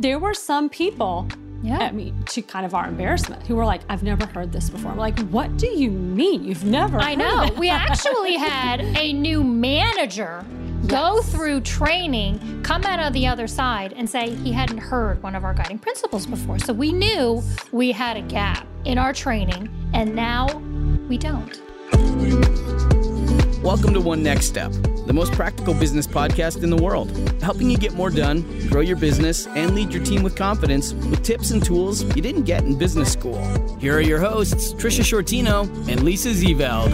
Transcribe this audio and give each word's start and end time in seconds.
there 0.00 0.18
were 0.18 0.32
some 0.34 0.68
people 0.70 1.28
yeah. 1.62 1.76
I 1.76 1.92
mean, 1.92 2.22
to 2.30 2.40
kind 2.40 2.64
of 2.64 2.74
our 2.74 2.88
embarrassment, 2.88 3.46
who 3.46 3.54
were 3.54 3.66
like, 3.66 3.82
I've 3.90 4.02
never 4.02 4.24
heard 4.24 4.50
this 4.50 4.70
before. 4.70 4.92
I'm 4.92 4.96
like, 4.96 5.18
what 5.28 5.58
do 5.58 5.66
you 5.66 5.90
mean? 5.90 6.42
You've 6.42 6.64
never 6.64 6.98
I 6.98 7.14
know. 7.14 7.50
we 7.58 7.68
actually 7.70 8.36
had 8.36 8.80
a 8.80 9.12
new 9.12 9.44
manager 9.44 10.42
yes. 10.80 10.90
go 10.90 11.20
through 11.20 11.60
training, 11.60 12.62
come 12.62 12.82
out 12.84 12.98
of 12.98 13.12
the 13.12 13.26
other 13.26 13.46
side, 13.46 13.92
and 13.92 14.08
say 14.08 14.30
he 14.36 14.52
hadn't 14.52 14.78
heard 14.78 15.22
one 15.22 15.34
of 15.34 15.44
our 15.44 15.52
guiding 15.52 15.78
principles 15.78 16.24
before. 16.24 16.58
So 16.58 16.72
we 16.72 16.92
knew 16.92 17.42
we 17.72 17.92
had 17.92 18.16
a 18.16 18.22
gap 18.22 18.66
in 18.86 18.96
our 18.96 19.12
training, 19.12 19.68
and 19.92 20.14
now 20.14 20.46
we 21.10 21.18
don't. 21.18 21.60
Welcome 23.62 23.92
to 23.92 24.00
One 24.00 24.22
Next 24.22 24.46
Step, 24.46 24.72
the 25.10 25.14
most 25.14 25.32
practical 25.32 25.74
business 25.74 26.06
podcast 26.06 26.62
in 26.62 26.70
the 26.70 26.76
world, 26.76 27.10
helping 27.42 27.68
you 27.68 27.76
get 27.76 27.92
more 27.94 28.10
done, 28.10 28.42
grow 28.68 28.80
your 28.80 28.96
business, 28.96 29.48
and 29.48 29.74
lead 29.74 29.92
your 29.92 30.04
team 30.04 30.22
with 30.22 30.36
confidence 30.36 30.92
with 30.92 31.20
tips 31.24 31.50
and 31.50 31.64
tools 31.64 32.04
you 32.14 32.22
didn't 32.22 32.44
get 32.44 32.62
in 32.62 32.78
business 32.78 33.12
school. 33.12 33.36
Here 33.80 33.96
are 33.96 34.00
your 34.00 34.20
hosts, 34.20 34.72
Tricia 34.74 35.02
Sciortino 35.02 35.64
and 35.88 36.04
Lisa 36.04 36.28
Zeveld. 36.28 36.92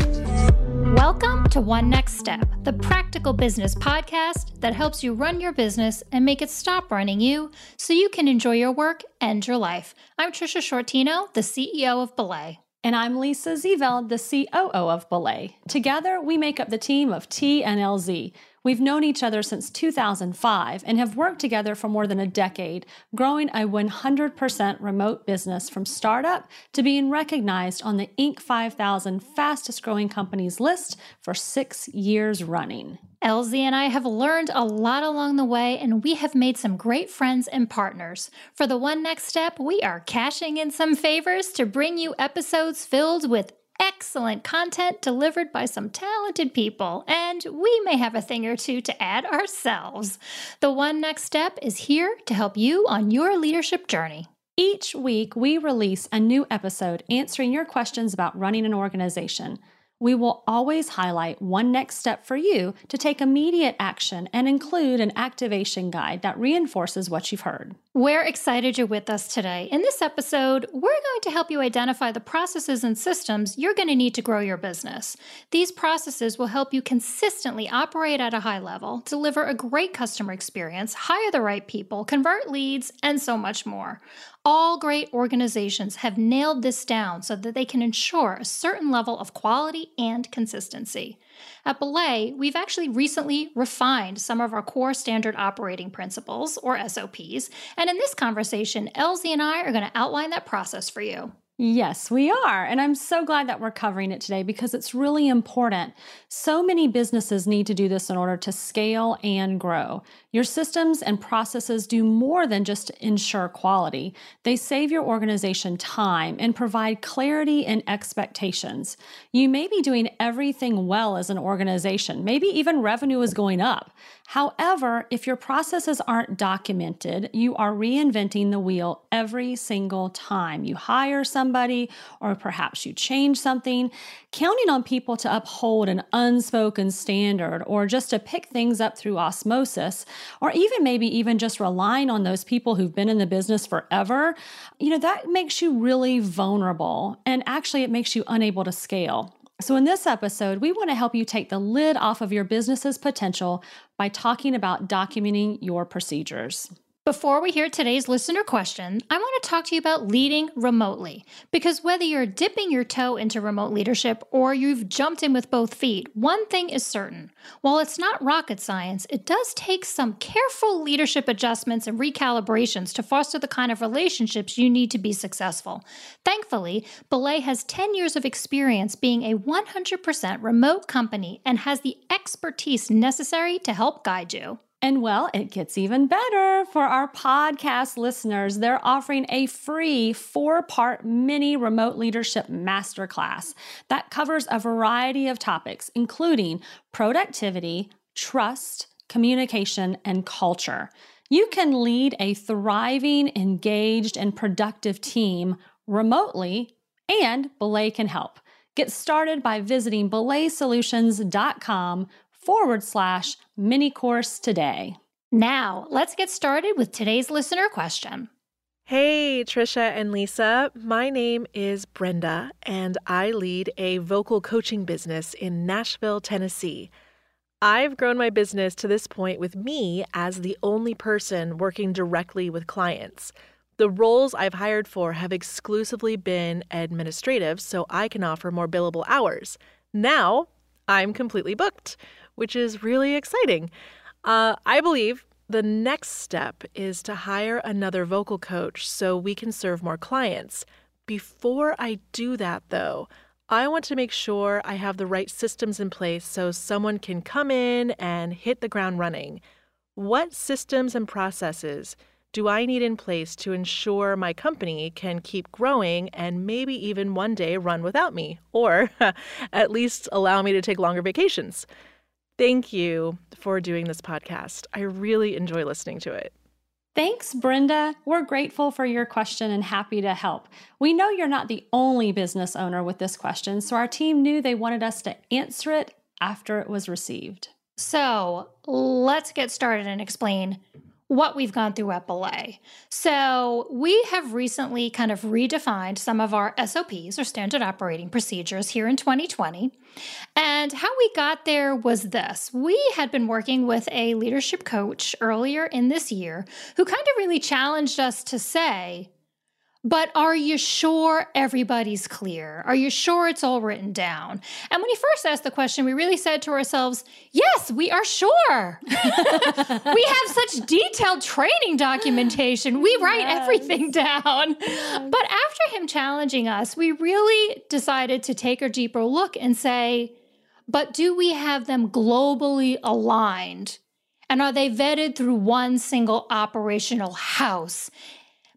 Welcome 0.96 1.46
to 1.50 1.60
One 1.60 1.90
Next 1.90 2.14
Step, 2.14 2.48
the 2.62 2.72
practical 2.72 3.34
business 3.34 3.74
podcast 3.74 4.60
that 4.60 4.72
helps 4.72 5.04
you 5.04 5.12
run 5.12 5.38
your 5.38 5.52
business 5.52 6.02
and 6.10 6.24
make 6.24 6.40
it 6.40 6.48
stop 6.48 6.90
running 6.90 7.20
you 7.20 7.50
so 7.76 7.92
you 7.92 8.08
can 8.08 8.28
enjoy 8.28 8.54
your 8.54 8.72
work 8.72 9.02
and 9.20 9.46
your 9.46 9.58
life. 9.58 9.94
I'm 10.16 10.32
Tricia 10.32 10.62
Sciortino, 10.62 11.30
the 11.34 11.42
CEO 11.42 12.02
of 12.02 12.16
Belay. 12.16 12.60
And 12.84 12.94
I'm 12.94 13.18
Lisa 13.18 13.54
Zeveld, 13.54 14.08
the 14.08 14.18
COO 14.18 14.88
of 14.88 15.08
Belay. 15.08 15.56
Together, 15.68 16.20
we 16.20 16.36
make 16.36 16.60
up 16.60 16.68
the 16.68 16.78
team 16.78 17.12
of 17.12 17.28
TNLZ. 17.28 18.32
We've 18.66 18.80
known 18.80 19.04
each 19.04 19.22
other 19.22 19.44
since 19.44 19.70
2005 19.70 20.82
and 20.84 20.98
have 20.98 21.16
worked 21.16 21.38
together 21.38 21.76
for 21.76 21.88
more 21.88 22.08
than 22.08 22.18
a 22.18 22.26
decade, 22.26 22.84
growing 23.14 23.48
a 23.50 23.60
100% 23.60 24.76
remote 24.80 25.24
business 25.24 25.70
from 25.70 25.86
startup 25.86 26.50
to 26.72 26.82
being 26.82 27.08
recognized 27.08 27.84
on 27.84 27.96
the 27.96 28.10
Inc. 28.18 28.40
5000 28.40 29.20
fastest 29.20 29.84
growing 29.84 30.08
companies 30.08 30.58
list 30.58 30.96
for 31.20 31.32
six 31.32 31.86
years 31.90 32.42
running. 32.42 32.98
LZ 33.24 33.56
and 33.56 33.76
I 33.76 33.84
have 33.84 34.04
learned 34.04 34.50
a 34.52 34.64
lot 34.64 35.04
along 35.04 35.36
the 35.36 35.44
way, 35.44 35.78
and 35.78 36.02
we 36.02 36.16
have 36.16 36.34
made 36.34 36.56
some 36.56 36.76
great 36.76 37.08
friends 37.08 37.46
and 37.46 37.70
partners. 37.70 38.32
For 38.52 38.66
the 38.66 38.76
one 38.76 39.00
next 39.00 39.26
step, 39.26 39.60
we 39.60 39.80
are 39.82 40.00
cashing 40.00 40.56
in 40.56 40.72
some 40.72 40.96
favors 40.96 41.52
to 41.52 41.66
bring 41.66 41.98
you 41.98 42.16
episodes 42.18 42.84
filled 42.84 43.30
with 43.30 43.52
excellent 43.80 44.44
content 44.44 45.02
delivered 45.02 45.52
by 45.52 45.64
some 45.64 45.90
talented 45.90 46.54
people, 46.54 47.04
and 47.06 47.44
we 47.52 47.80
may 47.84 47.96
have 47.96 48.14
a 48.14 48.22
thing 48.22 48.46
or 48.46 48.56
two 48.56 48.80
to 48.80 49.02
add 49.02 49.24
ourselves. 49.26 50.18
The 50.60 50.70
one 50.70 51.00
next 51.00 51.24
step 51.24 51.58
is 51.62 51.76
here 51.78 52.16
to 52.26 52.34
help 52.34 52.56
you 52.56 52.86
on 52.88 53.10
your 53.10 53.38
leadership 53.38 53.86
journey. 53.88 54.26
Each 54.56 54.94
week, 54.94 55.36
we 55.36 55.58
release 55.58 56.08
a 56.10 56.20
new 56.20 56.46
episode 56.50 57.02
answering 57.10 57.52
your 57.52 57.64
questions 57.64 58.14
about 58.14 58.38
running 58.38 58.64
an 58.64 58.74
organization 58.74 59.58
we 59.98 60.14
will 60.14 60.44
always 60.46 60.90
highlight 60.90 61.40
one 61.40 61.72
next 61.72 61.96
step 61.96 62.26
for 62.26 62.36
you 62.36 62.74
to 62.88 62.98
take 62.98 63.20
immediate 63.20 63.76
action 63.78 64.28
and 64.32 64.48
include 64.48 65.00
an 65.00 65.12
activation 65.16 65.90
guide 65.90 66.22
that 66.22 66.38
reinforces 66.38 67.08
what 67.08 67.32
you've 67.32 67.42
heard. 67.42 67.74
We're 67.96 68.24
excited 68.24 68.76
you're 68.76 68.86
with 68.86 69.08
us 69.08 69.26
today. 69.26 69.70
In 69.72 69.80
this 69.80 70.02
episode, 70.02 70.66
we're 70.70 70.80
going 70.82 71.20
to 71.22 71.30
help 71.30 71.50
you 71.50 71.62
identify 71.62 72.12
the 72.12 72.20
processes 72.20 72.84
and 72.84 72.98
systems 72.98 73.56
you're 73.56 73.72
going 73.72 73.88
to 73.88 73.94
need 73.94 74.14
to 74.16 74.20
grow 74.20 74.40
your 74.40 74.58
business. 74.58 75.16
These 75.50 75.72
processes 75.72 76.36
will 76.36 76.48
help 76.48 76.74
you 76.74 76.82
consistently 76.82 77.70
operate 77.70 78.20
at 78.20 78.34
a 78.34 78.40
high 78.40 78.58
level, 78.58 79.02
deliver 79.06 79.44
a 79.44 79.54
great 79.54 79.94
customer 79.94 80.34
experience, 80.34 80.92
hire 80.92 81.30
the 81.30 81.40
right 81.40 81.66
people, 81.66 82.04
convert 82.04 82.50
leads, 82.50 82.92
and 83.02 83.18
so 83.18 83.38
much 83.38 83.64
more. 83.64 84.02
All 84.44 84.78
great 84.78 85.08
organizations 85.14 85.96
have 85.96 86.18
nailed 86.18 86.60
this 86.60 86.84
down 86.84 87.22
so 87.22 87.34
that 87.34 87.54
they 87.54 87.64
can 87.64 87.80
ensure 87.80 88.34
a 88.34 88.44
certain 88.44 88.90
level 88.90 89.18
of 89.18 89.32
quality 89.32 89.92
and 89.96 90.30
consistency. 90.30 91.18
At 91.64 91.78
Belay, 91.78 92.32
we've 92.36 92.56
actually 92.56 92.88
recently 92.88 93.50
refined 93.54 94.20
some 94.20 94.40
of 94.40 94.52
our 94.52 94.62
core 94.62 94.94
standard 94.94 95.34
operating 95.36 95.90
principles, 95.90 96.58
or 96.58 96.78
SOPs, 96.88 97.50
and 97.76 97.90
in 97.90 97.98
this 97.98 98.14
conversation, 98.14 98.90
LZ 98.94 99.26
and 99.26 99.42
I 99.42 99.60
are 99.60 99.72
going 99.72 99.84
to 99.84 99.90
outline 99.94 100.30
that 100.30 100.46
process 100.46 100.88
for 100.90 101.00
you. 101.00 101.32
Yes, 101.58 102.10
we 102.10 102.30
are. 102.30 102.66
And 102.66 102.82
I'm 102.82 102.94
so 102.94 103.24
glad 103.24 103.48
that 103.48 103.60
we're 103.60 103.70
covering 103.70 104.12
it 104.12 104.20
today 104.20 104.42
because 104.42 104.74
it's 104.74 104.94
really 104.94 105.26
important. 105.26 105.94
So 106.28 106.62
many 106.62 106.86
businesses 106.86 107.46
need 107.46 107.66
to 107.68 107.72
do 107.72 107.88
this 107.88 108.10
in 108.10 108.18
order 108.18 108.36
to 108.36 108.52
scale 108.52 109.16
and 109.24 109.58
grow. 109.58 110.02
Your 110.32 110.44
systems 110.44 111.00
and 111.00 111.18
processes 111.18 111.86
do 111.86 112.04
more 112.04 112.46
than 112.46 112.64
just 112.64 112.90
ensure 113.00 113.48
quality, 113.48 114.14
they 114.42 114.54
save 114.54 114.92
your 114.92 115.02
organization 115.02 115.78
time 115.78 116.36
and 116.38 116.54
provide 116.54 117.00
clarity 117.00 117.64
and 117.64 117.82
expectations. 117.88 118.98
You 119.32 119.48
may 119.48 119.66
be 119.66 119.80
doing 119.80 120.10
everything 120.20 120.86
well 120.86 121.16
as 121.16 121.30
an 121.30 121.38
organization, 121.38 122.22
maybe 122.22 122.48
even 122.48 122.82
revenue 122.82 123.22
is 123.22 123.32
going 123.32 123.62
up. 123.62 123.92
However, 124.26 125.06
if 125.10 125.26
your 125.26 125.36
processes 125.36 126.00
aren't 126.00 126.36
documented, 126.36 127.30
you 127.32 127.54
are 127.54 127.72
reinventing 127.72 128.50
the 128.50 128.58
wheel 128.58 129.02
every 129.12 129.54
single 129.54 130.10
time 130.10 130.64
you 130.64 130.74
hire 130.74 131.22
somebody 131.22 131.88
or 132.20 132.34
perhaps 132.34 132.84
you 132.84 132.92
change 132.92 133.38
something. 133.38 133.90
Counting 134.32 134.68
on 134.68 134.82
people 134.82 135.16
to 135.18 135.34
uphold 135.34 135.88
an 135.88 136.02
unspoken 136.12 136.90
standard 136.90 137.62
or 137.66 137.86
just 137.86 138.10
to 138.10 138.18
pick 138.18 138.46
things 138.46 138.80
up 138.80 138.98
through 138.98 139.16
osmosis, 139.16 140.04
or 140.40 140.50
even 140.50 140.82
maybe 140.82 141.06
even 141.06 141.38
just 141.38 141.60
relying 141.60 142.10
on 142.10 142.24
those 142.24 142.42
people 142.42 142.74
who've 142.74 142.94
been 142.94 143.08
in 143.08 143.18
the 143.18 143.26
business 143.26 143.64
forever, 143.64 144.34
you 144.80 144.90
know, 144.90 144.98
that 144.98 145.28
makes 145.28 145.62
you 145.62 145.78
really 145.78 146.18
vulnerable 146.18 147.20
and 147.24 147.44
actually 147.46 147.84
it 147.84 147.90
makes 147.90 148.16
you 148.16 148.24
unable 148.26 148.64
to 148.64 148.72
scale. 148.72 149.35
So, 149.58 149.74
in 149.74 149.84
this 149.84 150.06
episode, 150.06 150.60
we 150.60 150.70
want 150.70 150.90
to 150.90 150.94
help 150.94 151.14
you 151.14 151.24
take 151.24 151.48
the 151.48 151.58
lid 151.58 151.96
off 151.96 152.20
of 152.20 152.30
your 152.30 152.44
business's 152.44 152.98
potential 152.98 153.64
by 153.96 154.10
talking 154.10 154.54
about 154.54 154.86
documenting 154.86 155.56
your 155.62 155.86
procedures. 155.86 156.70
Before 157.06 157.40
we 157.40 157.52
hear 157.52 157.70
today's 157.70 158.08
listener 158.08 158.42
question, 158.42 159.00
I 159.08 159.16
want 159.16 159.40
to 159.40 159.48
talk 159.48 159.66
to 159.66 159.76
you 159.76 159.78
about 159.78 160.08
leading 160.08 160.50
remotely. 160.56 161.24
Because 161.52 161.84
whether 161.84 162.02
you're 162.02 162.26
dipping 162.26 162.72
your 162.72 162.82
toe 162.82 163.14
into 163.14 163.40
remote 163.40 163.72
leadership 163.72 164.24
or 164.32 164.52
you've 164.52 164.88
jumped 164.88 165.22
in 165.22 165.32
with 165.32 165.48
both 165.48 165.72
feet, 165.72 166.08
one 166.16 166.44
thing 166.48 166.68
is 166.68 166.84
certain. 166.84 167.30
While 167.60 167.78
it's 167.78 167.96
not 167.96 168.20
rocket 168.20 168.58
science, 168.58 169.06
it 169.08 169.24
does 169.24 169.54
take 169.54 169.84
some 169.84 170.14
careful 170.14 170.82
leadership 170.82 171.28
adjustments 171.28 171.86
and 171.86 171.96
recalibrations 171.96 172.92
to 172.94 173.04
foster 173.04 173.38
the 173.38 173.46
kind 173.46 173.70
of 173.70 173.80
relationships 173.80 174.58
you 174.58 174.68
need 174.68 174.90
to 174.90 174.98
be 174.98 175.12
successful. 175.12 175.84
Thankfully, 176.24 176.84
Belay 177.08 177.38
has 177.38 177.62
10 177.62 177.94
years 177.94 178.16
of 178.16 178.24
experience 178.24 178.96
being 178.96 179.22
a 179.22 179.38
100% 179.38 180.42
remote 180.42 180.88
company 180.88 181.40
and 181.44 181.60
has 181.60 181.82
the 181.82 181.98
expertise 182.10 182.90
necessary 182.90 183.60
to 183.60 183.72
help 183.72 184.02
guide 184.02 184.32
you. 184.32 184.58
And 184.82 185.00
well, 185.00 185.30
it 185.32 185.50
gets 185.50 185.78
even 185.78 186.06
better 186.06 186.64
for 186.70 186.82
our 186.82 187.10
podcast 187.10 187.96
listeners. 187.96 188.58
They're 188.58 188.84
offering 188.86 189.24
a 189.30 189.46
free 189.46 190.12
four 190.12 190.62
part 190.62 191.04
mini 191.04 191.56
remote 191.56 191.96
leadership 191.96 192.48
masterclass 192.48 193.54
that 193.88 194.10
covers 194.10 194.46
a 194.50 194.58
variety 194.58 195.28
of 195.28 195.38
topics, 195.38 195.90
including 195.94 196.60
productivity, 196.92 197.90
trust, 198.14 198.88
communication, 199.08 199.96
and 200.04 200.26
culture. 200.26 200.90
You 201.30 201.48
can 201.50 201.82
lead 201.82 202.14
a 202.20 202.34
thriving, 202.34 203.32
engaged, 203.34 204.16
and 204.16 204.36
productive 204.36 205.00
team 205.00 205.56
remotely, 205.86 206.76
and 207.08 207.50
Belay 207.58 207.90
can 207.90 208.08
help. 208.08 208.38
Get 208.76 208.92
started 208.92 209.42
by 209.42 209.60
visiting 209.62 210.10
belaysolutions.com 210.10 212.08
forward 212.46 212.84
slash 212.84 213.36
mini 213.56 213.90
course 213.90 214.38
today. 214.38 214.96
Now, 215.32 215.88
let's 215.90 216.14
get 216.14 216.30
started 216.30 216.74
with 216.76 216.92
today's 216.92 217.28
listener 217.28 217.68
question. 217.68 218.28
Hey, 218.84 219.42
Tricia 219.44 219.90
and 219.90 220.12
Lisa. 220.12 220.70
My 220.76 221.10
name 221.10 221.48
is 221.52 221.86
Brenda, 221.86 222.52
and 222.62 222.96
I 223.04 223.32
lead 223.32 223.72
a 223.76 223.98
vocal 223.98 224.40
coaching 224.40 224.84
business 224.84 225.34
in 225.34 225.66
Nashville, 225.66 226.20
Tennessee. 226.20 226.92
I've 227.60 227.96
grown 227.96 228.16
my 228.16 228.30
business 228.30 228.76
to 228.76 228.86
this 228.86 229.08
point 229.08 229.40
with 229.40 229.56
me 229.56 230.04
as 230.14 230.42
the 230.42 230.56
only 230.62 230.94
person 230.94 231.58
working 231.58 231.92
directly 231.92 232.48
with 232.48 232.68
clients. 232.68 233.32
The 233.76 233.90
roles 233.90 234.34
I've 234.34 234.54
hired 234.54 234.86
for 234.86 235.14
have 235.14 235.32
exclusively 235.32 236.14
been 236.14 236.62
administrative, 236.70 237.60
so 237.60 237.86
I 237.90 238.06
can 238.06 238.22
offer 238.22 238.52
more 238.52 238.68
billable 238.68 239.04
hours. 239.08 239.58
Now, 239.92 240.46
I'm 240.86 241.12
completely 241.12 241.54
booked 241.54 241.96
which 242.36 242.54
is 242.54 242.82
really 242.82 243.14
exciting. 243.14 243.70
Uh, 244.24 244.54
I 244.64 244.80
believe 244.80 245.26
the 245.48 245.62
next 245.62 246.10
step 246.10 246.64
is 246.74 247.02
to 247.04 247.14
hire 247.14 247.58
another 247.58 248.04
vocal 248.04 248.38
coach 248.38 248.88
so 248.88 249.16
we 249.16 249.34
can 249.34 249.52
serve 249.52 249.82
more 249.82 249.98
clients. 249.98 250.64
Before 251.06 251.76
I 251.78 252.00
do 252.12 252.36
that, 252.36 252.64
though, 252.68 253.08
I 253.48 253.68
want 253.68 253.84
to 253.84 253.96
make 253.96 254.10
sure 254.10 254.60
I 254.64 254.74
have 254.74 254.96
the 254.96 255.06
right 255.06 255.30
systems 255.30 255.78
in 255.78 255.88
place 255.88 256.24
so 256.24 256.50
someone 256.50 256.98
can 256.98 257.22
come 257.22 257.52
in 257.52 257.92
and 257.92 258.32
hit 258.32 258.60
the 258.60 258.68
ground 258.68 258.98
running. 258.98 259.40
What 259.94 260.32
systems 260.32 260.96
and 260.96 261.06
processes 261.06 261.94
do 262.32 262.48
I 262.48 262.66
need 262.66 262.82
in 262.82 262.96
place 262.96 263.36
to 263.36 263.52
ensure 263.52 264.16
my 264.16 264.32
company 264.32 264.90
can 264.90 265.20
keep 265.20 265.50
growing 265.52 266.08
and 266.08 266.44
maybe 266.44 266.74
even 266.88 267.14
one 267.14 267.36
day 267.36 267.56
run 267.56 267.84
without 267.84 268.14
me, 268.14 268.40
or 268.52 268.90
at 269.52 269.70
least 269.70 270.08
allow 270.10 270.42
me 270.42 270.52
to 270.52 270.60
take 270.60 270.80
longer 270.80 271.00
vacations? 271.00 271.68
Thank 272.38 272.72
you 272.72 273.18
for 273.34 273.60
doing 273.60 273.86
this 273.86 274.00
podcast. 274.00 274.66
I 274.74 274.80
really 274.80 275.36
enjoy 275.36 275.64
listening 275.64 276.00
to 276.00 276.12
it. 276.12 276.32
Thanks, 276.94 277.34
Brenda. 277.34 277.94
We're 278.06 278.24
grateful 278.24 278.70
for 278.70 278.86
your 278.86 279.04
question 279.04 279.50
and 279.50 279.62
happy 279.62 280.00
to 280.00 280.14
help. 280.14 280.48
We 280.78 280.94
know 280.94 281.10
you're 281.10 281.28
not 281.28 281.48
the 281.48 281.66
only 281.72 282.10
business 282.10 282.56
owner 282.56 282.82
with 282.82 282.98
this 282.98 283.16
question, 283.16 283.60
so 283.60 283.76
our 283.76 283.86
team 283.86 284.22
knew 284.22 284.40
they 284.40 284.54
wanted 284.54 284.82
us 284.82 285.02
to 285.02 285.16
answer 285.30 285.72
it 285.72 285.94
after 286.20 286.58
it 286.60 286.70
was 286.70 286.88
received. 286.88 287.48
So 287.76 288.48
let's 288.66 289.32
get 289.32 289.50
started 289.50 289.86
and 289.86 290.00
explain 290.00 290.60
what 291.08 291.36
we've 291.36 291.52
gone 291.52 291.72
through 291.72 291.92
at 291.92 292.06
Belay. 292.06 292.60
So, 292.88 293.68
we 293.70 294.02
have 294.10 294.34
recently 294.34 294.90
kind 294.90 295.12
of 295.12 295.20
redefined 295.22 295.98
some 295.98 296.20
of 296.20 296.34
our 296.34 296.54
SOPs 296.64 297.18
or 297.18 297.24
standard 297.24 297.62
operating 297.62 298.08
procedures 298.08 298.70
here 298.70 298.88
in 298.88 298.96
2020. 298.96 299.72
And 300.34 300.72
how 300.72 300.90
we 300.98 301.10
got 301.14 301.44
there 301.44 301.74
was 301.74 302.02
this 302.10 302.50
we 302.52 302.80
had 302.96 303.10
been 303.10 303.26
working 303.26 303.66
with 303.66 303.88
a 303.92 304.14
leadership 304.14 304.64
coach 304.64 305.14
earlier 305.20 305.66
in 305.66 305.88
this 305.88 306.12
year 306.12 306.44
who 306.76 306.84
kind 306.84 307.00
of 307.00 307.16
really 307.16 307.40
challenged 307.40 307.98
us 307.98 308.24
to 308.24 308.38
say, 308.38 309.10
but 309.86 310.10
are 310.16 310.34
you 310.34 310.58
sure 310.58 311.28
everybody's 311.32 312.08
clear? 312.08 312.64
Are 312.66 312.74
you 312.74 312.90
sure 312.90 313.28
it's 313.28 313.44
all 313.44 313.60
written 313.60 313.92
down? 313.92 314.40
And 314.68 314.82
when 314.82 314.90
he 314.90 314.96
first 314.96 315.24
asked 315.24 315.44
the 315.44 315.50
question, 315.52 315.84
we 315.84 315.92
really 315.92 316.16
said 316.16 316.42
to 316.42 316.50
ourselves, 316.50 317.04
Yes, 317.30 317.70
we 317.70 317.92
are 317.92 318.04
sure. 318.04 318.80
we 318.84 318.92
have 318.92 320.26
such 320.26 320.66
detailed 320.66 321.22
training 321.22 321.76
documentation. 321.76 322.82
We 322.82 322.98
write 323.00 323.20
yes. 323.20 323.42
everything 323.42 323.92
down. 323.92 324.56
Yes. 324.60 325.08
But 325.08 325.24
after 325.24 325.76
him 325.76 325.86
challenging 325.86 326.48
us, 326.48 326.76
we 326.76 326.90
really 326.90 327.62
decided 327.70 328.24
to 328.24 328.34
take 328.34 328.62
a 328.62 328.68
deeper 328.68 329.04
look 329.04 329.36
and 329.36 329.56
say, 329.56 330.16
But 330.66 330.94
do 330.94 331.16
we 331.16 331.32
have 331.32 331.68
them 331.68 331.90
globally 331.90 332.76
aligned? 332.82 333.78
And 334.28 334.42
are 334.42 334.50
they 334.50 334.68
vetted 334.68 335.14
through 335.14 335.36
one 335.36 335.78
single 335.78 336.26
operational 336.28 337.12
house? 337.12 337.88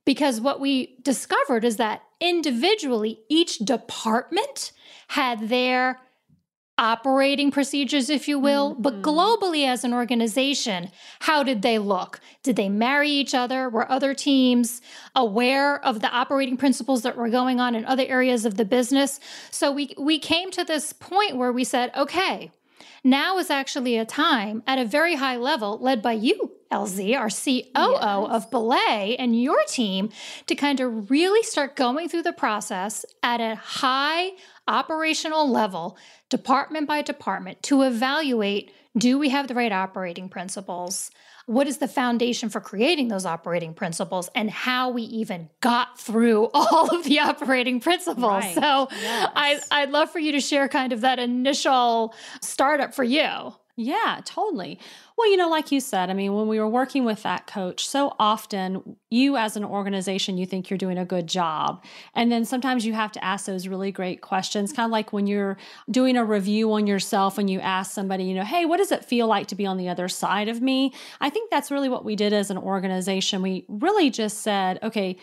Because 0.09 0.41
what 0.41 0.59
we 0.59 0.95
discovered 1.03 1.63
is 1.63 1.77
that 1.77 2.01
individually, 2.19 3.19
each 3.29 3.59
department 3.59 4.71
had 5.09 5.49
their 5.49 5.99
operating 6.79 7.51
procedures, 7.51 8.09
if 8.09 8.27
you 8.27 8.39
will, 8.39 8.71
mm-hmm. 8.71 8.81
but 8.81 9.03
globally 9.03 9.67
as 9.67 9.83
an 9.83 9.93
organization, 9.93 10.89
how 11.19 11.43
did 11.43 11.61
they 11.61 11.77
look? 11.77 12.19
Did 12.41 12.55
they 12.55 12.69
marry 12.69 13.11
each 13.11 13.35
other? 13.35 13.69
Were 13.69 13.91
other 13.91 14.15
teams 14.15 14.81
aware 15.15 15.79
of 15.85 15.99
the 15.99 16.09
operating 16.09 16.57
principles 16.57 17.03
that 17.03 17.15
were 17.15 17.29
going 17.29 17.59
on 17.59 17.75
in 17.75 17.85
other 17.85 18.07
areas 18.07 18.45
of 18.45 18.57
the 18.57 18.65
business? 18.65 19.19
So 19.51 19.71
we 19.71 19.93
we 19.95 20.17
came 20.17 20.49
to 20.49 20.63
this 20.63 20.91
point 20.91 21.37
where 21.37 21.51
we 21.51 21.63
said, 21.63 21.91
okay, 21.95 22.49
now 23.03 23.37
is 23.37 23.49
actually 23.49 23.97
a 23.97 24.05
time 24.05 24.63
at 24.67 24.79
a 24.79 24.85
very 24.85 25.15
high 25.15 25.37
level, 25.37 25.77
led 25.79 26.01
by 26.01 26.13
you, 26.13 26.51
LZ, 26.71 27.17
our 27.17 27.29
COO 27.29 27.93
yes. 27.93 28.31
of 28.31 28.51
Belay, 28.51 29.15
and 29.17 29.41
your 29.41 29.63
team, 29.67 30.09
to 30.47 30.55
kind 30.55 30.79
of 30.79 31.09
really 31.09 31.43
start 31.43 31.75
going 31.75 32.09
through 32.09 32.23
the 32.23 32.33
process 32.33 33.05
at 33.23 33.41
a 33.41 33.55
high 33.55 34.31
operational 34.67 35.49
level, 35.49 35.97
department 36.29 36.87
by 36.87 37.01
department, 37.01 37.63
to 37.63 37.81
evaluate 37.81 38.71
do 38.97 39.19
we 39.19 39.29
have 39.29 39.47
the 39.47 39.55
right 39.55 39.71
operating 39.71 40.29
principles? 40.29 41.11
What 41.49 41.65
is 41.65 41.79
the 41.79 41.87
foundation 41.87 42.47
for 42.47 42.61
creating 42.61 43.07
those 43.07 43.25
operating 43.25 43.73
principles 43.73 44.29
and 44.35 44.51
how 44.51 44.91
we 44.91 45.01
even 45.01 45.49
got 45.61 45.99
through 45.99 46.47
all 46.53 46.95
of 46.95 47.03
the 47.05 47.19
operating 47.19 47.79
principles. 47.79 48.23
Right. 48.23 48.53
So 48.53 48.87
yes. 48.91 49.31
I, 49.35 49.59
I'd 49.71 49.89
love 49.89 50.11
for 50.11 50.19
you 50.19 50.33
to 50.33 50.41
share 50.41 50.67
kind 50.67 50.93
of 50.93 51.01
that 51.01 51.17
initial 51.17 52.13
startup 52.39 52.93
for 52.93 53.03
you. 53.03 53.55
Yeah, 53.81 54.19
totally. 54.25 54.77
Well, 55.17 55.31
you 55.31 55.37
know, 55.37 55.47
like 55.47 55.71
you 55.71 55.79
said, 55.79 56.09
I 56.09 56.13
mean, 56.13 56.33
when 56.33 56.49
we 56.49 56.59
were 56.59 56.67
working 56.67 57.05
with 57.05 57.23
that 57.23 57.47
coach, 57.47 57.87
so 57.87 58.13
often 58.19 58.97
you 59.09 59.37
as 59.37 59.55
an 59.55 59.63
organization, 59.63 60.37
you 60.37 60.45
think 60.45 60.69
you're 60.69 60.77
doing 60.77 60.97
a 60.97 61.05
good 61.05 61.27
job. 61.27 61.81
And 62.13 62.29
then 62.29 62.43
sometimes 62.43 62.85
you 62.85 62.91
have 62.91 63.13
to 63.13 63.23
ask 63.23 63.45
those 63.45 63.69
really 63.69 63.93
great 63.93 64.19
questions, 64.19 64.73
kind 64.73 64.83
of 64.85 64.91
like 64.91 65.13
when 65.13 65.27
you're 65.27 65.55
doing 65.89 66.17
a 66.17 66.25
review 66.25 66.73
on 66.73 66.87
yourself 66.87 67.37
and 67.37 67.49
you 67.49 67.61
ask 67.61 67.93
somebody, 67.93 68.25
you 68.25 68.33
know, 68.33 68.43
hey, 68.43 68.65
what 68.65 68.77
does 68.79 68.91
it 68.91 69.05
feel 69.05 69.27
like 69.27 69.47
to 69.47 69.55
be 69.55 69.65
on 69.65 69.77
the 69.77 69.87
other 69.87 70.09
side 70.09 70.49
of 70.49 70.61
me? 70.61 70.91
I 71.21 71.29
think 71.29 71.49
that's 71.49 71.71
really 71.71 71.87
what 71.87 72.03
we 72.03 72.17
did 72.17 72.33
as 72.33 72.51
an 72.51 72.57
organization. 72.57 73.41
We 73.41 73.63
really 73.69 74.09
just 74.09 74.39
said, 74.39 74.79
okay, 74.83 75.15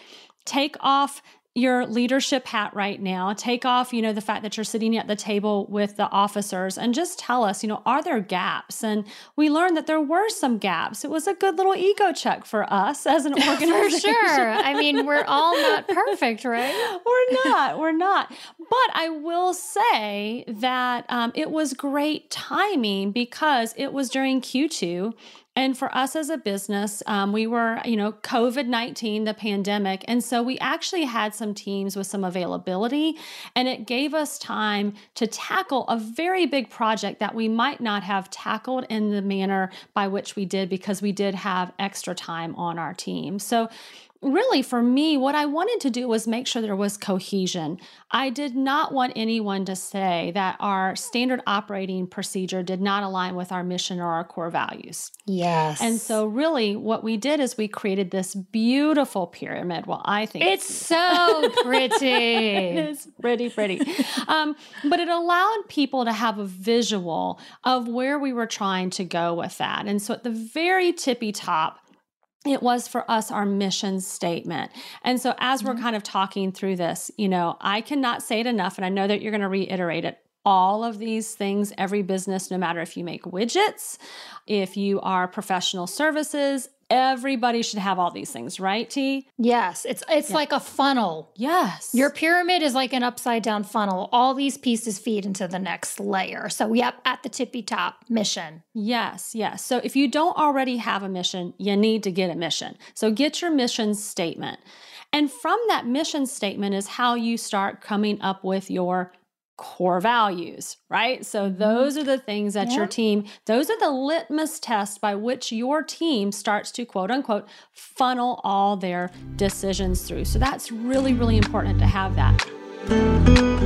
take 0.47 0.77
off 0.81 1.21
your 1.57 1.87
leadership 1.87 2.47
hat 2.47 2.75
right 2.77 3.01
now. 3.01 3.33
Take 3.33 3.65
off, 3.65 3.95
you 3.95 4.03
know, 4.03 4.13
the 4.13 4.21
fact 4.21 4.43
that 4.43 4.59
you're 4.59 4.65
sitting 4.65 4.95
at 4.99 5.09
the 5.09 5.17
table 5.17 5.67
with 5.71 5.97
the 5.97 6.07
officers 6.11 6.77
and 6.77 6.93
just 6.93 7.19
tell 7.19 7.45
us, 7.45 7.63
you 7.63 7.69
know, 7.69 7.81
are 7.87 8.03
there 8.03 8.21
gaps? 8.21 8.85
And 8.85 9.07
we 9.37 9.49
learned 9.49 9.75
that 9.79 9.87
there 9.87 10.01
were 10.01 10.29
some 10.29 10.59
gaps. 10.59 11.03
It 11.03 11.11
was 11.11 11.27
a 11.27 11.33
good 11.33 11.57
little 11.57 11.75
ego 11.75 12.13
check 12.13 12.45
for 12.45 12.71
us 12.71 13.07
as 13.07 13.25
an 13.25 13.33
organization. 13.49 14.01
for 14.01 14.35
sure. 14.35 14.51
I 14.51 14.75
mean, 14.75 15.07
we're 15.07 15.25
all 15.27 15.57
not 15.57 15.89
perfect, 15.89 16.45
right? 16.45 17.01
we're 17.07 17.45
not. 17.47 17.79
We're 17.79 17.93
not. 17.93 18.31
But 18.59 18.91
I 18.93 19.09
will 19.09 19.55
say 19.55 20.45
that 20.47 21.07
um, 21.09 21.33
it 21.35 21.51
was 21.51 21.73
great 21.73 22.31
timing 22.31 23.13
because 23.13 23.73
it 23.79 23.95
was 23.95 24.11
during 24.11 24.43
Q2 24.43 25.15
and 25.57 25.77
for 25.77 25.93
us 25.97 26.15
as 26.15 26.29
a 26.29 26.37
business, 26.37 27.03
um, 27.07 27.33
we 27.33 27.47
were, 27.47 27.81
you 27.87 27.97
know, 27.97 28.13
COVID 28.13 28.67
19, 28.67 29.25
the 29.25 29.33
pandemic. 29.33 30.05
And 30.07 30.23
so 30.23 30.43
we 30.43 30.59
actually 30.59 31.05
had 31.05 31.35
some 31.35 31.55
teams 31.55 31.97
with 31.97 32.07
some 32.07 32.25
availability, 32.25 33.17
and 33.55 33.67
it 33.67 33.87
gave 33.87 34.13
us 34.13 34.39
time 34.39 34.93
to 35.15 35.27
tackle 35.27 35.89
a 35.89 35.99
very 35.99 36.45
big 36.45 36.69
project 36.69 37.21
that 37.21 37.35
we 37.35 37.49
might 37.49 37.81
not 37.81 38.03
have 38.03 38.31
tackled 38.31 38.85
in 38.91 39.11
the 39.11 39.23
manner 39.23 39.71
by 39.95 40.07
which 40.09 40.37
we 40.37 40.45
did 40.45 40.69
because 40.69 41.01
we 41.01 41.11
did 41.11 41.35
have 41.35 41.73
extra 41.79 42.15
time 42.15 42.55
on 42.57 42.79
our 42.79 42.93
team. 42.93 43.39
So, 43.39 43.71
really 44.27 44.63
for 44.63 44.83
me 44.83 45.17
what 45.17 45.35
i 45.35 45.47
wanted 45.47 45.81
to 45.81 45.91
do 45.91 46.07
was 46.09 46.27
make 46.27 46.47
sure 46.47 46.61
there 46.63 46.77
was 46.77 46.97
cohesion. 46.97 47.79
I 48.11 48.31
did 48.31 48.55
not 48.55 48.93
want 48.93 49.13
anyone 49.17 49.65
to 49.65 49.77
say 49.77 50.31
that 50.35 50.57
our 50.61 50.95
standard 50.95 51.41
operating 51.47 52.07
procedure 52.07 52.63
did 52.63 52.81
not 52.81 53.03
align 53.03 53.35
with 53.35 53.51
our 53.51 53.65
mission 53.65 53.99
or 54.01 54.13
our 54.13 54.25
core 54.25 54.51
values. 54.51 55.11
Yes. 55.27 55.81
And 55.81 56.01
so 56.01 56.27
really 56.27 56.77
what 56.77 57.03
we 57.03 57.17
did 57.17 57.41
is 57.41 57.57
we 57.57 57.69
created 57.69 58.11
this 58.11 58.35
beautiful 58.35 59.27
pyramid. 59.27 59.87
Well 59.87 60.03
i 60.05 60.27
think 60.27 60.45
it's 60.45 60.73
so 60.73 61.51
pretty. 61.63 62.07
It 62.77 62.89
is 62.91 63.09
pretty 63.21 63.49
pretty. 63.49 63.81
Um, 64.29 64.57
but 64.89 65.01
it 65.01 65.09
allowed 65.09 65.69
people 65.69 66.05
to 66.05 66.13
have 66.13 66.39
a 66.39 66.45
visual 66.45 67.41
of 67.65 67.89
where 67.89 68.19
we 68.19 68.33
were 68.33 68.47
trying 68.47 68.91
to 68.91 69.05
go 69.05 69.35
with 69.35 69.59
that. 69.59 69.87
And 69.87 70.01
so 70.01 70.15
at 70.15 70.25
the 70.25 70.31
very 70.31 70.93
tippy 70.93 71.33
top 71.33 71.86
it 72.49 72.63
was 72.63 72.89
for 72.89 73.09
us 73.11 73.31
our 73.31 73.47
mission 73.47 74.01
statement. 74.01 74.71
And 75.03 75.21
so, 75.21 75.35
as 75.39 75.63
we're 75.63 75.75
mm-hmm. 75.75 75.83
kind 75.83 75.97
of 75.97 76.03
talking 76.03 76.53
through 76.53 76.77
this, 76.77 77.11
you 77.17 77.29
know, 77.29 77.57
I 77.61 77.81
cannot 77.81 78.23
say 78.23 78.41
it 78.41 78.47
enough, 78.47 78.79
and 78.79 78.85
I 78.85 78.89
know 78.89 79.07
that 79.07 79.23
you're 79.23 79.33
going 79.33 79.41
to 79.41 79.49
reiterate 79.49 80.05
it. 80.05 80.19
All 80.45 80.85
of 80.85 80.99
these 80.99 81.35
things, 81.35 81.73
every 81.77 82.03
business, 82.03 82.51
no 82.51 82.59
matter 82.59 82.81
if 82.81 82.97
you 82.97 83.03
make 83.03 83.25
widgets, 83.25 83.99
if 84.47 84.77
you 84.77 85.01
are 85.01 85.27
professional 85.27 85.89
services, 85.89 86.69
Everybody 86.89 87.63
should 87.63 87.81
have 87.81 87.99
all 87.99 88.13
these 88.13 88.31
things, 88.31 88.61
right, 88.61 88.89
T? 88.89 89.29
Yes, 89.39 89.85
it's 89.85 90.05
it's 90.09 90.31
yeah. 90.31 90.37
like 90.37 90.53
a 90.53 90.61
funnel. 90.61 91.33
Yes. 91.35 91.91
Your 91.93 92.11
pyramid 92.11 92.63
is 92.63 92.75
like 92.75 92.93
an 92.93 93.03
upside 93.03 93.43
down 93.43 93.65
funnel. 93.65 94.09
All 94.13 94.35
these 94.35 94.57
pieces 94.57 94.99
feed 94.99 95.27
into 95.27 95.49
the 95.49 95.59
next 95.59 95.99
layer. 95.99 96.49
So, 96.49 96.73
yep, 96.73 96.95
at 97.05 97.25
the 97.25 97.29
tippy 97.29 97.63
top, 97.63 98.05
mission. 98.09 98.63
Yes, 98.73 99.35
yes. 99.35 99.65
So, 99.65 99.81
if 99.83 99.97
you 99.97 100.09
don't 100.09 100.37
already 100.37 100.77
have 100.77 101.03
a 101.03 101.09
mission, 101.09 101.55
you 101.59 101.77
need 101.77 102.05
to 102.05 102.13
get 102.13 102.31
a 102.31 102.37
mission. 102.37 102.77
So, 102.95 103.11
get 103.11 103.43
your 103.43 103.51
mission 103.51 103.95
statement. 103.95 104.61
And 105.13 105.31
from 105.31 105.59
that 105.69 105.87
mission 105.87 106.27
statement 106.27 106.75
is 106.75 106.87
how 106.87 107.15
you 107.15 107.37
start 107.37 107.81
coming 107.81 108.21
up 108.21 108.45
with 108.45 108.71
your 108.71 109.13
core 109.57 110.01
values, 110.01 110.77
right? 110.89 111.25
So 111.25 111.49
mm-hmm. 111.49 111.59
those 111.59 111.97
are 111.97 112.05
the 112.05 112.19
things 112.19 112.55
that 112.55 112.71
yeah. 112.71 112.77
your 112.77 112.87
team, 112.87 113.25
those 113.47 113.71
are 113.71 113.79
the 113.79 113.91
litmus 113.91 114.61
tests 114.61 114.99
by 114.99 115.15
which 115.15 115.53
your 115.53 115.83
team 115.83 116.33
starts 116.33 116.71
to 116.73 116.85
quote 116.85 117.11
unquote 117.11 117.49
funnel 117.73 118.41
all 118.45 118.77
their 118.77 119.11
decisions 119.37 120.03
through. 120.03 120.27
So 120.27 120.39
that's 120.39 120.71
really, 120.71 121.15
really 121.15 121.37
important 121.37 121.79
to 121.79 121.87
have 121.87 122.17
that. 122.17 123.66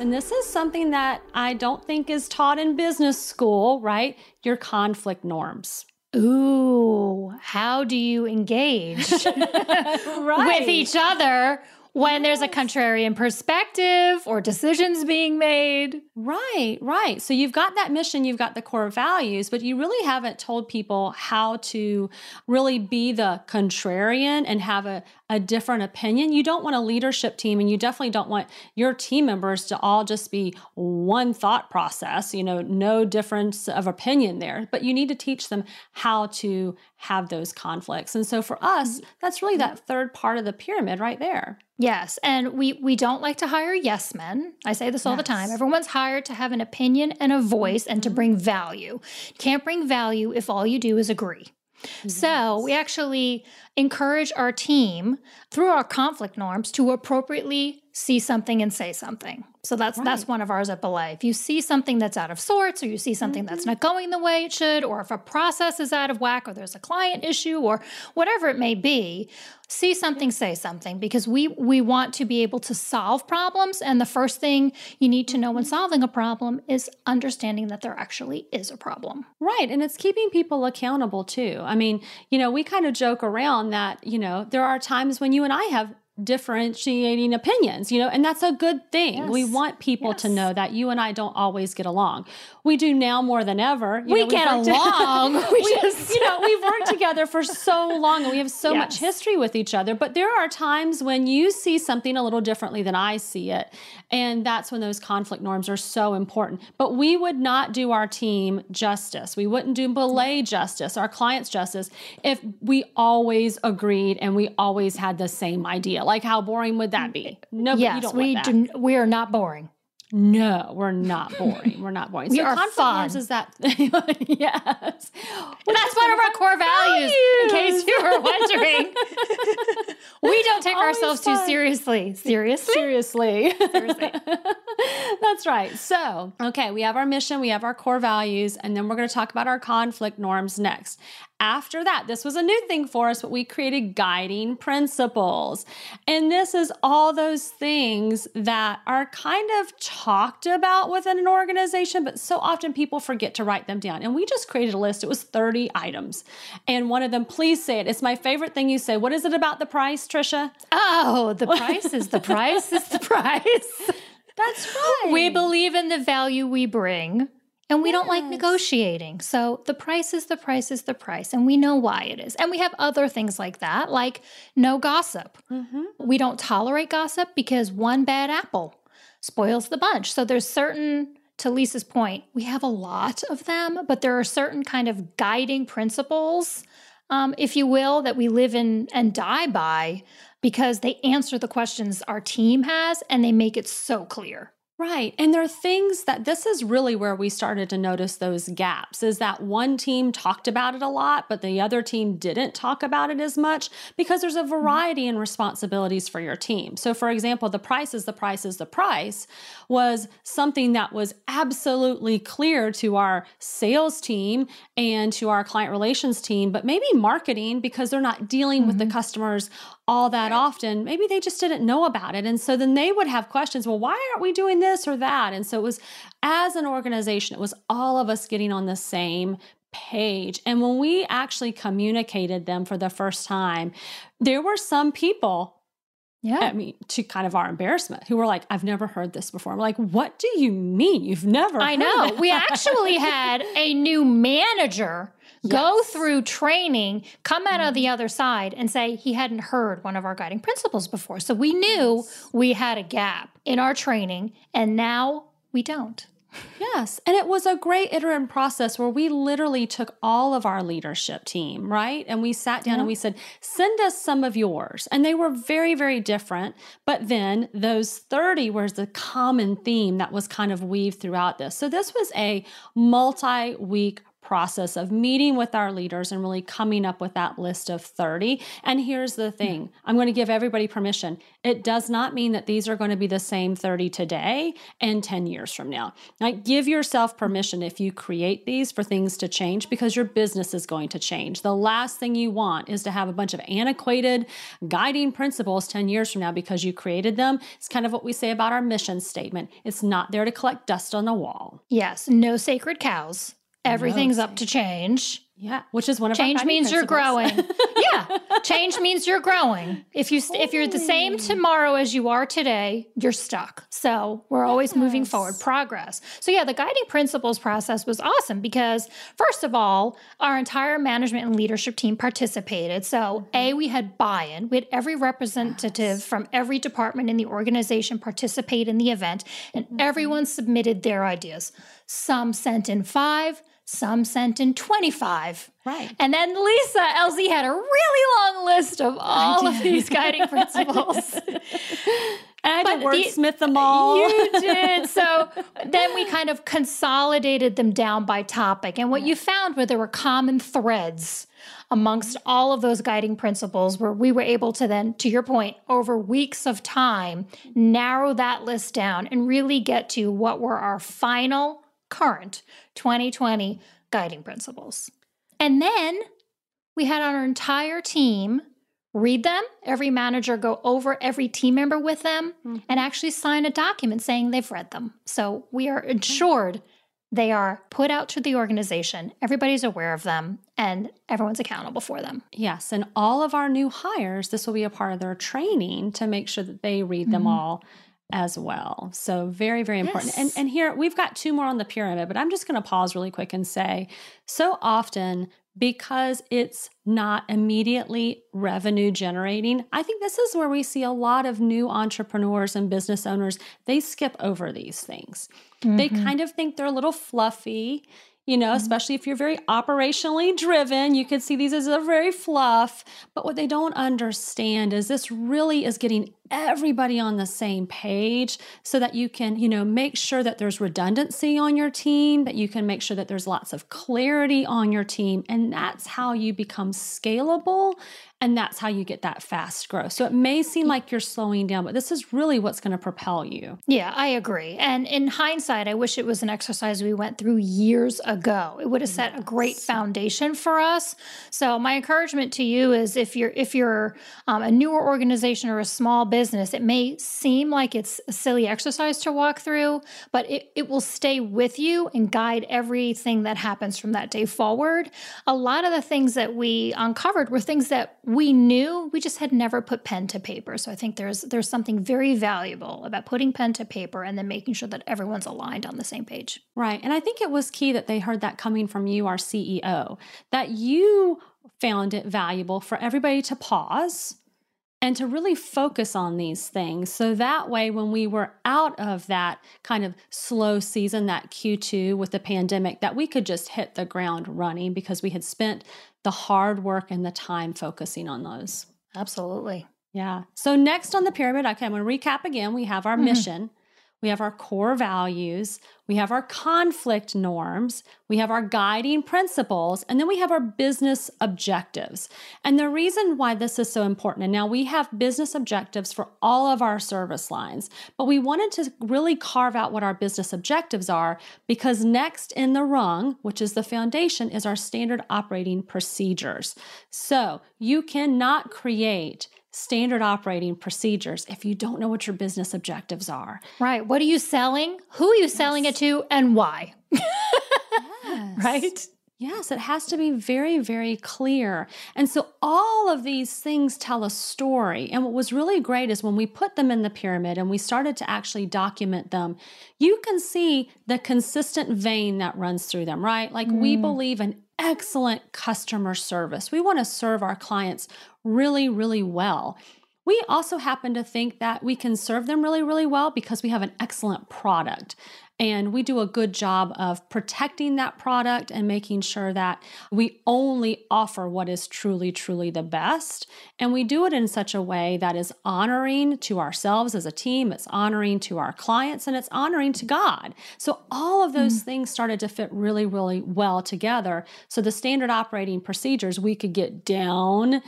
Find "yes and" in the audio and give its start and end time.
41.80-42.52, 123.60-125.76, 256.58-257.16, 382.32-382.84, 390.16-390.32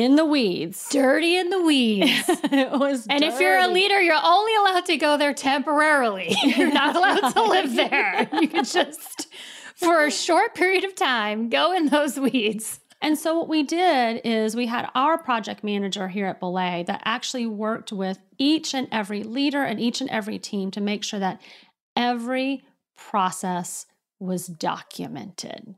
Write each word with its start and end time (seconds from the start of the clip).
in 0.00 0.16
the 0.16 0.24
weeds. 0.24 0.88
Dirty 0.90 1.36
in 1.36 1.50
the 1.50 1.62
weeds. 1.62 2.24
it 2.28 2.70
was 2.72 3.06
And 3.08 3.20
dirty. 3.22 3.34
if 3.34 3.40
you're 3.40 3.58
a 3.58 3.68
leader, 3.68 4.00
you're 4.00 4.14
only 4.22 4.54
allowed 4.56 4.86
to 4.86 4.96
go 4.96 5.16
there 5.16 5.34
temporarily. 5.34 6.36
You're 6.42 6.72
not 6.72 6.94
allowed 6.96 7.30
to 7.32 7.42
live 7.42 7.74
there. 7.74 8.28
You 8.40 8.48
can 8.48 8.64
just 8.64 9.28
for 9.74 10.04
a 10.04 10.10
short 10.10 10.54
period 10.54 10.84
of 10.84 10.94
time 10.94 11.48
go 11.48 11.72
in 11.72 11.88
those 11.88 12.18
weeds. 12.18 12.80
And 13.02 13.18
so 13.18 13.38
what 13.38 13.48
we 13.48 13.62
did 13.62 14.20
is 14.24 14.56
we 14.56 14.66
had 14.66 14.88
our 14.94 15.18
project 15.18 15.62
manager 15.62 16.08
here 16.08 16.26
at 16.26 16.40
Belay 16.40 16.84
that 16.86 17.02
actually 17.04 17.46
worked 17.46 17.92
with 17.92 18.18
each 18.38 18.74
and 18.74 18.88
every 18.90 19.22
leader 19.22 19.62
and 19.62 19.78
each 19.80 20.00
and 20.00 20.08
every 20.10 20.38
team 20.38 20.70
to 20.72 20.80
make 20.80 21.04
sure 21.04 21.20
that 21.20 21.40
every 21.94 22.62
process 22.96 23.86
was 24.18 24.46
documented 24.46 25.74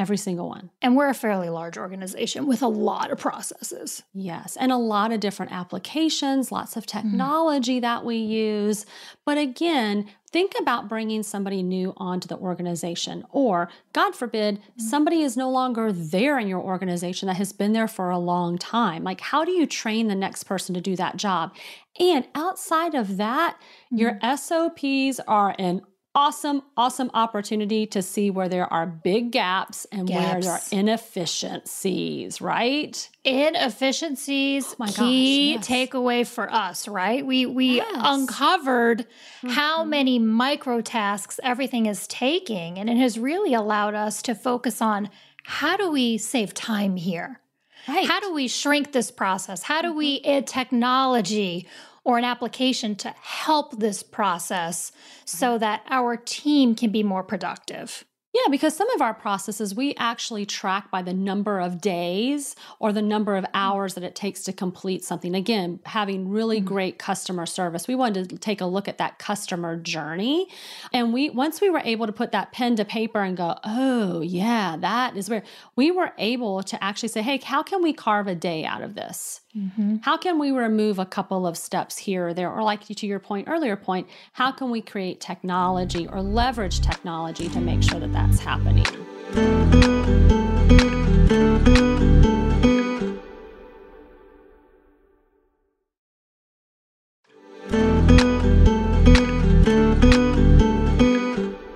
Every 0.00 0.16
single 0.16 0.48
one. 0.48 0.70
And 0.80 0.96
we're 0.96 1.10
a 1.10 1.14
fairly 1.14 1.50
large 1.50 1.76
organization 1.76 2.46
with 2.46 2.62
a 2.62 2.68
lot 2.68 3.10
of 3.10 3.18
processes. 3.18 4.02
Yes, 4.14 4.56
and 4.56 4.72
a 4.72 4.78
lot 4.78 5.12
of 5.12 5.20
different 5.20 5.52
applications, 5.52 6.50
lots 6.50 6.74
of 6.74 6.86
mm-hmm. 6.86 7.10
technology 7.10 7.74
mm-hmm. 7.74 7.82
that 7.82 8.06
we 8.06 8.16
use. 8.16 8.86
But 9.26 9.36
again, 9.36 10.06
think 10.32 10.54
about 10.58 10.88
bringing 10.88 11.22
somebody 11.22 11.62
new 11.62 11.92
onto 11.98 12.26
the 12.26 12.38
organization, 12.38 13.26
or 13.30 13.68
God 13.92 14.14
forbid, 14.14 14.56
mm-hmm. 14.56 14.80
somebody 14.80 15.20
is 15.20 15.36
no 15.36 15.50
longer 15.50 15.92
there 15.92 16.38
in 16.38 16.48
your 16.48 16.60
organization 16.60 17.26
that 17.26 17.36
has 17.36 17.52
been 17.52 17.74
there 17.74 17.86
for 17.86 18.08
a 18.08 18.18
long 18.18 18.56
time. 18.56 19.04
Like, 19.04 19.20
how 19.20 19.44
do 19.44 19.52
you 19.52 19.66
train 19.66 20.08
the 20.08 20.14
next 20.14 20.44
person 20.44 20.74
to 20.76 20.80
do 20.80 20.96
that 20.96 21.16
job? 21.16 21.54
And 21.98 22.26
outside 22.34 22.94
of 22.94 23.18
that, 23.18 23.58
mm-hmm. 23.92 23.98
your 23.98 24.18
SOPs 24.34 25.20
are 25.28 25.54
an 25.58 25.82
awesome, 26.14 26.62
awesome 26.76 27.10
opportunity 27.14 27.86
to 27.86 28.02
see 28.02 28.30
where 28.30 28.48
there 28.48 28.70
are 28.72 28.86
big 28.86 29.30
gaps 29.30 29.86
and 29.92 30.08
gaps. 30.08 30.32
where 30.32 30.40
there 30.40 30.52
are 30.52 30.60
inefficiencies, 30.72 32.40
right? 32.40 33.08
Inefficiencies, 33.24 34.74
oh 34.80 34.86
key 34.86 35.56
gosh, 35.56 35.68
yes. 35.68 35.90
takeaway 35.90 36.26
for 36.26 36.52
us, 36.52 36.88
right? 36.88 37.24
We 37.24 37.46
we 37.46 37.76
yes. 37.76 38.00
uncovered 38.04 39.00
mm-hmm. 39.00 39.48
how 39.48 39.84
many 39.84 40.18
micro 40.18 40.80
tasks 40.80 41.38
everything 41.42 41.86
is 41.86 42.06
taking, 42.06 42.78
and 42.78 42.90
it 42.90 42.96
has 42.96 43.18
really 43.18 43.54
allowed 43.54 43.94
us 43.94 44.22
to 44.22 44.34
focus 44.34 44.82
on 44.82 45.10
how 45.44 45.76
do 45.76 45.90
we 45.90 46.18
save 46.18 46.54
time 46.54 46.96
here? 46.96 47.40
Right. 47.88 48.06
How 48.06 48.20
do 48.20 48.32
we 48.34 48.46
shrink 48.46 48.92
this 48.92 49.10
process? 49.10 49.62
How 49.62 49.82
do 49.82 49.88
mm-hmm. 49.88 49.98
we 49.98 50.20
add 50.24 50.46
technology 50.46 51.66
or 52.10 52.18
an 52.18 52.24
application 52.24 52.96
to 52.96 53.14
help 53.20 53.78
this 53.78 54.02
process 54.02 54.90
so 55.24 55.56
that 55.58 55.82
our 55.88 56.16
team 56.16 56.74
can 56.74 56.90
be 56.90 57.04
more 57.04 57.22
productive. 57.22 58.04
Yeah, 58.32 58.48
because 58.48 58.76
some 58.76 58.88
of 58.90 59.02
our 59.02 59.14
processes 59.14 59.74
we 59.74 59.94
actually 59.96 60.46
track 60.46 60.88
by 60.90 61.02
the 61.02 61.12
number 61.12 61.60
of 61.60 61.80
days 61.80 62.54
or 62.78 62.92
the 62.92 63.02
number 63.02 63.36
of 63.36 63.44
hours 63.54 63.94
that 63.94 64.04
it 64.04 64.14
takes 64.14 64.44
to 64.44 64.52
complete 64.52 65.04
something. 65.04 65.34
Again, 65.34 65.80
having 65.84 66.28
really 66.28 66.58
mm-hmm. 66.58 66.66
great 66.66 66.98
customer 66.98 67.44
service. 67.44 67.88
We 67.88 67.96
wanted 67.96 68.30
to 68.30 68.38
take 68.38 68.60
a 68.60 68.66
look 68.66 68.86
at 68.86 68.98
that 68.98 69.18
customer 69.18 69.76
journey. 69.76 70.46
And 70.92 71.12
we 71.12 71.30
once 71.30 71.60
we 71.60 71.70
were 71.70 71.82
able 71.84 72.06
to 72.06 72.12
put 72.12 72.30
that 72.30 72.52
pen 72.52 72.76
to 72.76 72.84
paper 72.84 73.20
and 73.20 73.36
go, 73.36 73.56
"Oh, 73.64 74.20
yeah, 74.20 74.76
that 74.78 75.16
is 75.16 75.28
where 75.28 75.42
we 75.74 75.90
were 75.90 76.12
able 76.16 76.62
to 76.62 76.82
actually 76.82 77.08
say, 77.08 77.22
"Hey, 77.22 77.38
how 77.38 77.64
can 77.64 77.82
we 77.82 77.92
carve 77.92 78.28
a 78.28 78.36
day 78.36 78.64
out 78.64 78.82
of 78.82 78.94
this?" 78.94 79.40
Mm-hmm. 79.56 79.96
How 80.02 80.16
can 80.16 80.38
we 80.38 80.52
remove 80.52 81.00
a 81.00 81.04
couple 81.04 81.44
of 81.44 81.56
steps 81.56 81.98
here 81.98 82.28
or 82.28 82.34
there? 82.34 82.52
Or, 82.52 82.62
like 82.62 82.86
to 82.86 83.06
your 83.06 83.18
point, 83.18 83.48
earlier 83.48 83.74
point, 83.74 84.08
how 84.32 84.52
can 84.52 84.70
we 84.70 84.80
create 84.80 85.20
technology 85.20 86.06
or 86.06 86.22
leverage 86.22 86.80
technology 86.80 87.48
to 87.48 87.60
make 87.60 87.82
sure 87.82 87.98
that 87.98 88.12
that's 88.12 88.38
happening? 88.38 88.86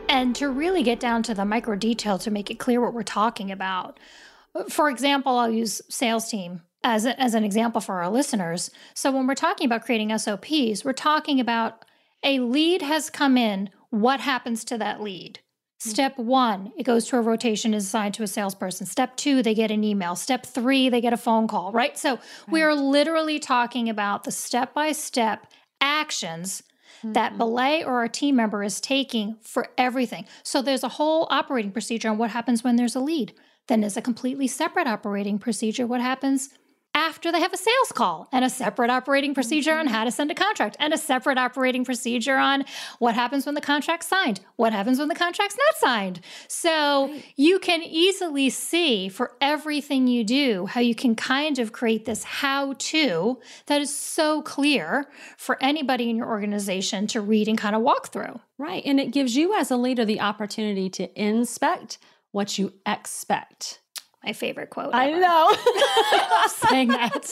And 0.08 0.36
to 0.36 0.48
really 0.48 0.84
get 0.84 1.00
down 1.00 1.24
to 1.24 1.34
the 1.34 1.44
micro 1.44 1.74
detail 1.74 2.18
to 2.18 2.30
make 2.30 2.52
it 2.52 2.60
clear 2.60 2.80
what 2.80 2.94
we're 2.94 3.02
talking 3.02 3.50
about. 3.50 3.98
For 4.68 4.88
example, 4.88 5.36
I'll 5.38 5.50
use 5.50 5.82
sales 5.88 6.30
team 6.30 6.62
as, 6.84 7.06
a, 7.06 7.20
as 7.20 7.34
an 7.34 7.42
example 7.42 7.80
for 7.80 8.02
our 8.02 8.10
listeners. 8.10 8.70
So, 8.94 9.10
when 9.10 9.26
we're 9.26 9.34
talking 9.34 9.66
about 9.66 9.84
creating 9.84 10.16
SOPs, 10.16 10.84
we're 10.84 10.92
talking 10.92 11.40
about 11.40 11.84
a 12.22 12.38
lead 12.38 12.82
has 12.82 13.10
come 13.10 13.36
in. 13.36 13.70
What 13.90 14.20
happens 14.20 14.64
to 14.66 14.78
that 14.78 15.02
lead? 15.02 15.40
Step 15.78 16.16
one, 16.16 16.72
it 16.78 16.84
goes 16.84 17.06
to 17.06 17.18
a 17.18 17.20
rotation, 17.20 17.74
is 17.74 17.84
assigned 17.84 18.14
to 18.14 18.22
a 18.22 18.26
salesperson. 18.26 18.86
Step 18.86 19.16
two, 19.16 19.42
they 19.42 19.52
get 19.52 19.70
an 19.70 19.84
email. 19.84 20.16
Step 20.16 20.46
three, 20.46 20.88
they 20.88 21.02
get 21.02 21.12
a 21.12 21.18
phone 21.18 21.46
call, 21.46 21.72
right? 21.72 21.98
So 21.98 22.12
right. 22.12 22.22
we 22.50 22.62
are 22.62 22.74
literally 22.74 23.38
talking 23.38 23.90
about 23.90 24.24
the 24.24 24.32
step 24.32 24.72
by 24.72 24.92
step 24.92 25.46
actions 25.82 26.62
mm-hmm. 27.00 27.12
that 27.12 27.36
Belay 27.36 27.82
or 27.84 27.98
our 27.98 28.08
team 28.08 28.36
member 28.36 28.62
is 28.62 28.80
taking 28.80 29.36
for 29.42 29.68
everything. 29.76 30.24
So 30.42 30.62
there's 30.62 30.84
a 30.84 30.88
whole 30.88 31.26
operating 31.30 31.70
procedure 31.70 32.08
on 32.08 32.16
what 32.16 32.30
happens 32.30 32.64
when 32.64 32.76
there's 32.76 32.96
a 32.96 33.00
lead. 33.00 33.34
Then 33.68 33.82
there's 33.82 33.98
a 33.98 34.02
completely 34.02 34.46
separate 34.46 34.86
operating 34.86 35.38
procedure. 35.38 35.86
What 35.86 36.00
happens 36.00 36.48
after 36.94 37.32
they 37.32 37.40
have 37.40 37.52
a 37.52 37.56
sales 37.56 37.92
call 37.92 38.28
and 38.32 38.44
a 38.44 38.50
separate 38.50 38.90
operating 38.90 39.34
procedure 39.34 39.74
on 39.74 39.86
mm-hmm. 39.86 39.94
how 39.94 40.04
to 40.04 40.10
send 40.10 40.30
a 40.30 40.34
contract 40.34 40.76
and 40.78 40.94
a 40.94 40.98
separate 40.98 41.38
operating 41.38 41.84
procedure 41.84 42.36
on 42.36 42.64
what 43.00 43.14
happens 43.14 43.44
when 43.46 43.54
the 43.54 43.60
contract's 43.60 44.06
signed, 44.06 44.40
what 44.56 44.72
happens 44.72 44.98
when 44.98 45.08
the 45.08 45.14
contract's 45.14 45.56
not 45.56 45.76
signed. 45.76 46.20
So 46.48 47.12
you 47.36 47.58
can 47.58 47.82
easily 47.82 48.48
see 48.50 49.08
for 49.08 49.32
everything 49.40 50.06
you 50.06 50.24
do 50.24 50.66
how 50.66 50.80
you 50.80 50.94
can 50.94 51.16
kind 51.16 51.58
of 51.58 51.72
create 51.72 52.04
this 52.04 52.24
how 52.24 52.74
to 52.78 53.38
that 53.66 53.80
is 53.80 53.94
so 53.94 54.42
clear 54.42 55.06
for 55.36 55.58
anybody 55.60 56.08
in 56.08 56.16
your 56.16 56.28
organization 56.28 57.06
to 57.08 57.20
read 57.20 57.48
and 57.48 57.58
kind 57.58 57.74
of 57.74 57.82
walk 57.82 58.12
through. 58.12 58.40
Right. 58.56 58.84
And 58.86 59.00
it 59.00 59.10
gives 59.10 59.36
you 59.36 59.54
as 59.54 59.70
a 59.70 59.76
leader 59.76 60.04
the 60.04 60.20
opportunity 60.20 60.88
to 60.90 61.20
inspect 61.20 61.98
what 62.30 62.58
you 62.58 62.72
expect 62.86 63.80
my 64.24 64.32
favorite 64.32 64.70
quote. 64.70 64.94
I 64.94 65.10
ever. 65.10 65.20
know. 65.20 65.54
saying 66.68 66.88
that. 66.88 67.30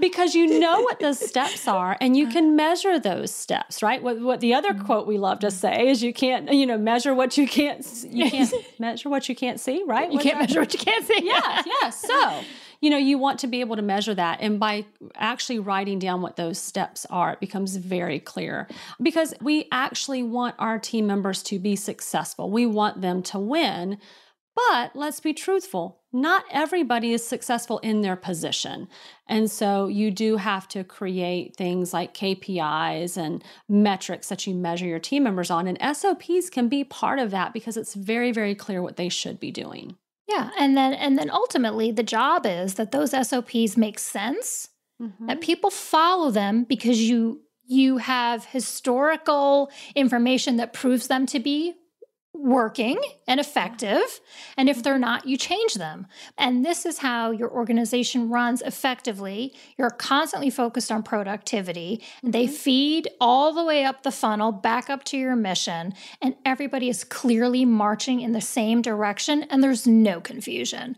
because 0.00 0.34
you 0.34 0.58
know 0.58 0.80
what 0.82 1.00
those 1.00 1.18
steps 1.18 1.66
are 1.66 1.96
and 2.00 2.16
you 2.16 2.28
can 2.28 2.56
measure 2.56 2.98
those 2.98 3.34
steps, 3.34 3.82
right? 3.82 4.02
What, 4.02 4.20
what 4.20 4.40
the 4.40 4.54
other 4.54 4.72
mm-hmm. 4.72 4.84
quote 4.86 5.06
we 5.06 5.18
love 5.18 5.40
to 5.40 5.50
say 5.50 5.88
is 5.88 6.02
you 6.02 6.12
can't, 6.12 6.52
you 6.52 6.66
know, 6.66 6.78
measure 6.78 7.14
what 7.14 7.36
you 7.36 7.46
can't, 7.46 7.86
you 8.08 8.30
can't 8.30 8.52
measure 8.78 9.08
what 9.08 9.28
you 9.28 9.34
can't 9.34 9.60
see, 9.60 9.82
right? 9.86 10.12
You 10.12 10.18
can't 10.18 10.38
measure 10.38 10.60
what 10.60 10.72
you 10.72 10.78
can't 10.78 11.04
see. 11.04 11.20
Yeah, 11.22 11.62
yeah. 11.82 11.90
So, 11.90 12.42
you 12.80 12.90
know, 12.90 12.98
you 12.98 13.18
want 13.18 13.40
to 13.40 13.46
be 13.46 13.60
able 13.60 13.76
to 13.76 13.82
measure 13.82 14.14
that. 14.14 14.40
And 14.40 14.58
by 14.58 14.84
actually 15.14 15.58
writing 15.58 15.98
down 15.98 16.22
what 16.22 16.36
those 16.36 16.58
steps 16.58 17.06
are, 17.10 17.32
it 17.32 17.40
becomes 17.40 17.76
very 17.76 18.18
clear 18.18 18.68
because 19.00 19.34
we 19.40 19.68
actually 19.70 20.22
want 20.22 20.54
our 20.58 20.78
team 20.78 21.06
members 21.06 21.42
to 21.44 21.58
be 21.58 21.76
successful. 21.76 22.50
We 22.50 22.66
want 22.66 23.00
them 23.00 23.22
to 23.24 23.38
win. 23.38 23.98
But 24.54 24.94
let's 24.94 25.20
be 25.20 25.32
truthful, 25.32 26.00
not 26.12 26.44
everybody 26.50 27.12
is 27.12 27.26
successful 27.26 27.78
in 27.78 28.02
their 28.02 28.16
position. 28.16 28.86
And 29.26 29.50
so 29.50 29.86
you 29.86 30.10
do 30.10 30.36
have 30.36 30.68
to 30.68 30.84
create 30.84 31.56
things 31.56 31.94
like 31.94 32.12
KPIs 32.12 33.16
and 33.16 33.42
metrics 33.68 34.28
that 34.28 34.46
you 34.46 34.54
measure 34.54 34.86
your 34.86 34.98
team 34.98 35.22
members 35.22 35.50
on. 35.50 35.66
And 35.66 35.96
SOPs 35.96 36.50
can 36.50 36.68
be 36.68 36.84
part 36.84 37.18
of 37.18 37.30
that 37.30 37.54
because 37.54 37.78
it's 37.78 37.94
very, 37.94 38.30
very 38.30 38.54
clear 38.54 38.82
what 38.82 38.96
they 38.96 39.08
should 39.08 39.40
be 39.40 39.50
doing. 39.50 39.96
Yeah. 40.28 40.50
And 40.58 40.76
then 40.76 40.94
and 40.94 41.18
then 41.18 41.30
ultimately 41.30 41.90
the 41.90 42.02
job 42.02 42.46
is 42.46 42.74
that 42.74 42.92
those 42.92 43.10
SOPs 43.10 43.76
make 43.76 43.98
sense, 43.98 44.68
mm-hmm. 45.00 45.26
that 45.26 45.40
people 45.40 45.70
follow 45.70 46.30
them 46.30 46.64
because 46.64 47.00
you 47.00 47.40
you 47.64 47.98
have 47.98 48.44
historical 48.46 49.70
information 49.94 50.56
that 50.56 50.72
proves 50.72 51.06
them 51.06 51.26
to 51.26 51.40
be 51.40 51.74
working 52.34 52.98
and 53.26 53.38
effective. 53.38 54.20
And 54.56 54.68
if 54.68 54.82
they're 54.82 54.98
not, 54.98 55.26
you 55.26 55.36
change 55.36 55.74
them. 55.74 56.06
And 56.38 56.64
this 56.64 56.86
is 56.86 56.98
how 56.98 57.30
your 57.30 57.50
organization 57.50 58.30
runs 58.30 58.62
effectively. 58.62 59.54
You're 59.76 59.90
constantly 59.90 60.50
focused 60.50 60.90
on 60.90 61.02
productivity. 61.02 62.02
They 62.22 62.46
mm-hmm. 62.46 62.54
feed 62.54 63.08
all 63.20 63.52
the 63.52 63.64
way 63.64 63.84
up 63.84 64.02
the 64.02 64.10
funnel, 64.10 64.50
back 64.50 64.88
up 64.88 65.04
to 65.04 65.18
your 65.18 65.36
mission, 65.36 65.94
and 66.20 66.34
everybody 66.44 66.88
is 66.88 67.04
clearly 67.04 67.64
marching 67.64 68.20
in 68.20 68.32
the 68.32 68.40
same 68.40 68.82
direction, 68.82 69.44
and 69.44 69.62
there's 69.62 69.86
no 69.86 70.20
confusion. 70.20 70.96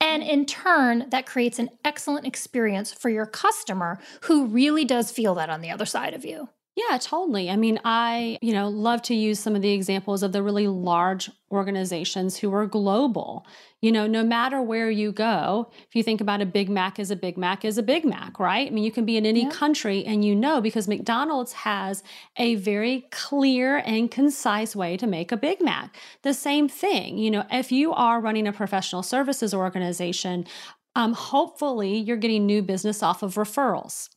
And 0.00 0.22
in 0.22 0.46
turn, 0.46 1.06
that 1.10 1.26
creates 1.26 1.58
an 1.58 1.70
excellent 1.84 2.24
experience 2.24 2.92
for 2.92 3.08
your 3.08 3.26
customer 3.26 3.98
who 4.22 4.46
really 4.46 4.84
does 4.84 5.10
feel 5.10 5.34
that 5.34 5.50
on 5.50 5.60
the 5.60 5.70
other 5.70 5.86
side 5.86 6.14
of 6.14 6.24
you. 6.24 6.48
Yeah, 6.78 6.96
totally. 6.98 7.50
I 7.50 7.56
mean, 7.56 7.80
I, 7.84 8.38
you 8.40 8.52
know, 8.52 8.68
love 8.68 9.02
to 9.02 9.14
use 9.14 9.40
some 9.40 9.56
of 9.56 9.62
the 9.62 9.72
examples 9.72 10.22
of 10.22 10.30
the 10.30 10.44
really 10.44 10.68
large 10.68 11.28
organizations 11.50 12.36
who 12.36 12.54
are 12.54 12.66
global. 12.66 13.44
You 13.80 13.90
know, 13.90 14.06
no 14.06 14.22
matter 14.22 14.62
where 14.62 14.88
you 14.88 15.10
go, 15.10 15.72
if 15.88 15.96
you 15.96 16.04
think 16.04 16.20
about 16.20 16.40
a 16.40 16.46
Big 16.46 16.70
Mac 16.70 17.00
is 17.00 17.10
a 17.10 17.16
Big 17.16 17.36
Mac 17.36 17.64
is 17.64 17.78
a 17.78 17.82
Big 17.82 18.04
Mac, 18.04 18.38
right? 18.38 18.68
I 18.68 18.70
mean, 18.70 18.84
you 18.84 18.92
can 18.92 19.04
be 19.04 19.16
in 19.16 19.26
any 19.26 19.42
yeah. 19.42 19.50
country 19.50 20.04
and 20.04 20.24
you 20.24 20.36
know 20.36 20.60
because 20.60 20.86
McDonald's 20.86 21.52
has 21.52 22.04
a 22.36 22.54
very 22.54 23.08
clear 23.10 23.78
and 23.78 24.08
concise 24.08 24.76
way 24.76 24.96
to 24.98 25.06
make 25.08 25.32
a 25.32 25.36
Big 25.36 25.60
Mac. 25.60 25.96
The 26.22 26.34
same 26.34 26.68
thing, 26.68 27.18
you 27.18 27.32
know, 27.32 27.44
if 27.50 27.72
you 27.72 27.92
are 27.92 28.20
running 28.20 28.46
a 28.46 28.52
professional 28.52 29.02
services 29.02 29.52
organization, 29.52 30.46
um, 30.94 31.12
hopefully 31.12 31.96
you're 31.96 32.16
getting 32.16 32.46
new 32.46 32.62
business 32.62 33.02
off 33.02 33.24
of 33.24 33.34
referrals 33.34 34.10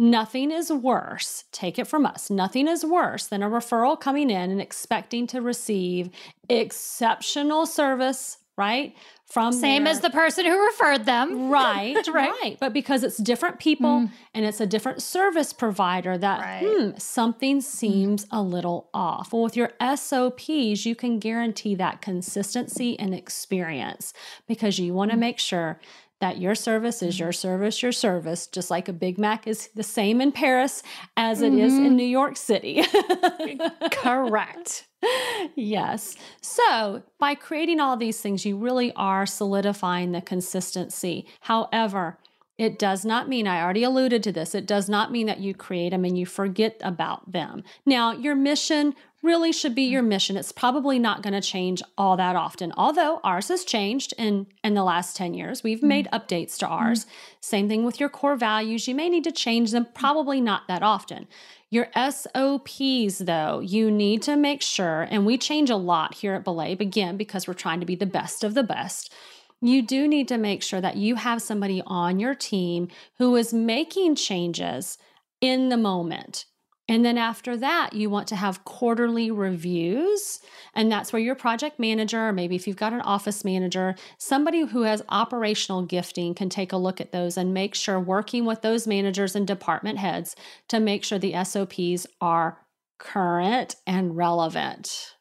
Nothing 0.00 0.50
is 0.50 0.72
worse, 0.72 1.44
take 1.52 1.78
it 1.78 1.86
from 1.86 2.06
us, 2.06 2.30
nothing 2.30 2.66
is 2.66 2.84
worse 2.86 3.26
than 3.26 3.42
a 3.42 3.50
referral 3.50 4.00
coming 4.00 4.30
in 4.30 4.50
and 4.50 4.60
expecting 4.60 5.26
to 5.26 5.42
receive 5.42 6.08
exceptional 6.48 7.66
service 7.66 8.38
right? 8.60 8.94
From 9.24 9.52
same 9.52 9.84
their- 9.84 9.92
as 9.92 10.00
the 10.00 10.10
person 10.10 10.44
who 10.44 10.66
referred 10.66 11.06
them. 11.06 11.48
Right, 11.48 11.96
Right. 12.12 12.30
right, 12.42 12.56
But 12.60 12.74
because 12.74 13.02
it's 13.02 13.16
different 13.16 13.58
people 13.58 14.00
mm. 14.00 14.10
and 14.34 14.44
it's 14.44 14.60
a 14.60 14.66
different 14.66 15.00
service 15.02 15.54
provider, 15.54 16.18
that 16.18 16.40
Right. 16.40 16.62
hmm, 16.62 16.90
something 16.98 17.58
mm. 17.60 17.62
seems 17.62 18.26
a 18.30 18.42
little 18.42 18.90
off. 18.92 19.32
Well, 19.32 19.42
with 19.42 19.56
your 19.56 19.72
SOPs, 19.80 20.84
you 20.84 20.94
can 20.94 21.18
guarantee 21.18 21.74
that 21.76 22.02
consistency 22.02 22.98
and 22.98 23.14
experience 23.14 24.12
because 24.46 24.78
you 24.78 24.92
want 24.92 25.10
to 25.12 25.16
mm. 25.16 25.20
make 25.20 25.38
sure 25.38 25.80
that 26.20 26.38
your 26.38 26.54
service 26.54 27.02
is 27.02 27.14
mm-hmm. 27.14 27.24
your 27.24 27.32
service, 27.32 27.82
your 27.82 27.92
service, 27.92 28.46
just 28.46 28.70
like 28.70 28.88
a 28.88 28.92
Big 28.92 29.18
Mac 29.18 29.46
is 29.46 29.68
the 29.74 29.82
same 29.82 30.20
in 30.20 30.32
Paris 30.32 30.82
as 31.16 31.42
it 31.42 31.54
is 31.54 31.74
in 31.74 31.84
mm-hmm. 31.84 31.96
New 31.96 32.04
York 32.04 32.36
City. 32.36 32.82
Correct. 33.90 34.86
Yes. 35.56 36.16
So, 36.42 37.02
by 37.18 37.34
creating 37.34 37.80
all 37.80 37.96
these 37.96 38.20
things, 38.20 38.44
you 38.44 38.56
really 38.56 38.92
are 38.94 39.24
solidifying 39.24 40.12
the 40.12 40.20
consistency. 40.20 41.26
However, 41.40 42.18
it 42.60 42.78
does 42.78 43.06
not 43.06 43.26
mean, 43.26 43.46
I 43.46 43.62
already 43.62 43.84
alluded 43.84 44.22
to 44.22 44.32
this, 44.32 44.54
it 44.54 44.66
does 44.66 44.86
not 44.86 45.10
mean 45.10 45.26
that 45.28 45.40
you 45.40 45.54
create 45.54 45.90
them 45.90 46.04
and 46.04 46.18
you 46.18 46.26
forget 46.26 46.78
about 46.84 47.32
them. 47.32 47.64
Now, 47.86 48.12
your 48.12 48.34
mission 48.34 48.94
really 49.22 49.50
should 49.50 49.74
be 49.74 49.84
your 49.84 50.02
mission. 50.02 50.36
It's 50.36 50.52
probably 50.52 50.98
not 50.98 51.22
going 51.22 51.32
to 51.32 51.40
change 51.40 51.82
all 51.96 52.18
that 52.18 52.36
often, 52.36 52.70
although 52.76 53.18
ours 53.24 53.48
has 53.48 53.64
changed 53.64 54.12
in, 54.18 54.46
in 54.62 54.74
the 54.74 54.84
last 54.84 55.16
10 55.16 55.32
years. 55.32 55.62
We've 55.62 55.82
made 55.82 56.06
mm. 56.12 56.20
updates 56.20 56.58
to 56.58 56.66
mm. 56.66 56.70
ours. 56.70 57.06
Same 57.40 57.66
thing 57.66 57.86
with 57.86 57.98
your 57.98 58.10
core 58.10 58.36
values. 58.36 58.86
You 58.86 58.94
may 58.94 59.08
need 59.08 59.24
to 59.24 59.32
change 59.32 59.70
them, 59.70 59.86
probably 59.94 60.42
not 60.42 60.68
that 60.68 60.82
often. 60.82 61.28
Your 61.70 61.88
SOPs, 61.94 63.18
though, 63.20 63.60
you 63.60 63.90
need 63.90 64.20
to 64.22 64.36
make 64.36 64.60
sure, 64.60 65.06
and 65.10 65.24
we 65.24 65.38
change 65.38 65.70
a 65.70 65.76
lot 65.76 66.16
here 66.16 66.34
at 66.34 66.44
Belay, 66.44 66.72
again, 66.72 67.16
because 67.16 67.48
we're 67.48 67.54
trying 67.54 67.80
to 67.80 67.86
be 67.86 67.94
the 67.96 68.04
best 68.04 68.44
of 68.44 68.52
the 68.52 68.62
best. 68.62 69.10
You 69.60 69.82
do 69.82 70.08
need 70.08 70.28
to 70.28 70.38
make 70.38 70.62
sure 70.62 70.80
that 70.80 70.96
you 70.96 71.16
have 71.16 71.42
somebody 71.42 71.82
on 71.86 72.18
your 72.18 72.34
team 72.34 72.88
who 73.18 73.36
is 73.36 73.52
making 73.52 74.14
changes 74.14 74.96
in 75.40 75.68
the 75.68 75.76
moment. 75.76 76.46
And 76.88 77.04
then 77.04 77.18
after 77.18 77.56
that, 77.56 77.92
you 77.92 78.10
want 78.10 78.26
to 78.28 78.36
have 78.36 78.64
quarterly 78.64 79.30
reviews. 79.30 80.40
And 80.74 80.90
that's 80.90 81.12
where 81.12 81.22
your 81.22 81.36
project 81.36 81.78
manager, 81.78 82.28
or 82.28 82.32
maybe 82.32 82.56
if 82.56 82.66
you've 82.66 82.76
got 82.76 82.92
an 82.92 83.00
office 83.02 83.44
manager, 83.44 83.94
somebody 84.18 84.66
who 84.66 84.82
has 84.82 85.04
operational 85.08 85.82
gifting 85.82 86.34
can 86.34 86.48
take 86.48 86.72
a 86.72 86.76
look 86.76 87.00
at 87.00 87.12
those 87.12 87.36
and 87.36 87.54
make 87.54 87.76
sure, 87.76 88.00
working 88.00 88.44
with 88.44 88.62
those 88.62 88.88
managers 88.88 89.36
and 89.36 89.46
department 89.46 89.98
heads, 89.98 90.34
to 90.68 90.80
make 90.80 91.04
sure 91.04 91.18
the 91.18 91.44
SOPs 91.44 92.08
are 92.20 92.58
current 92.98 93.76
and 93.86 94.16
relevant. 94.16 95.14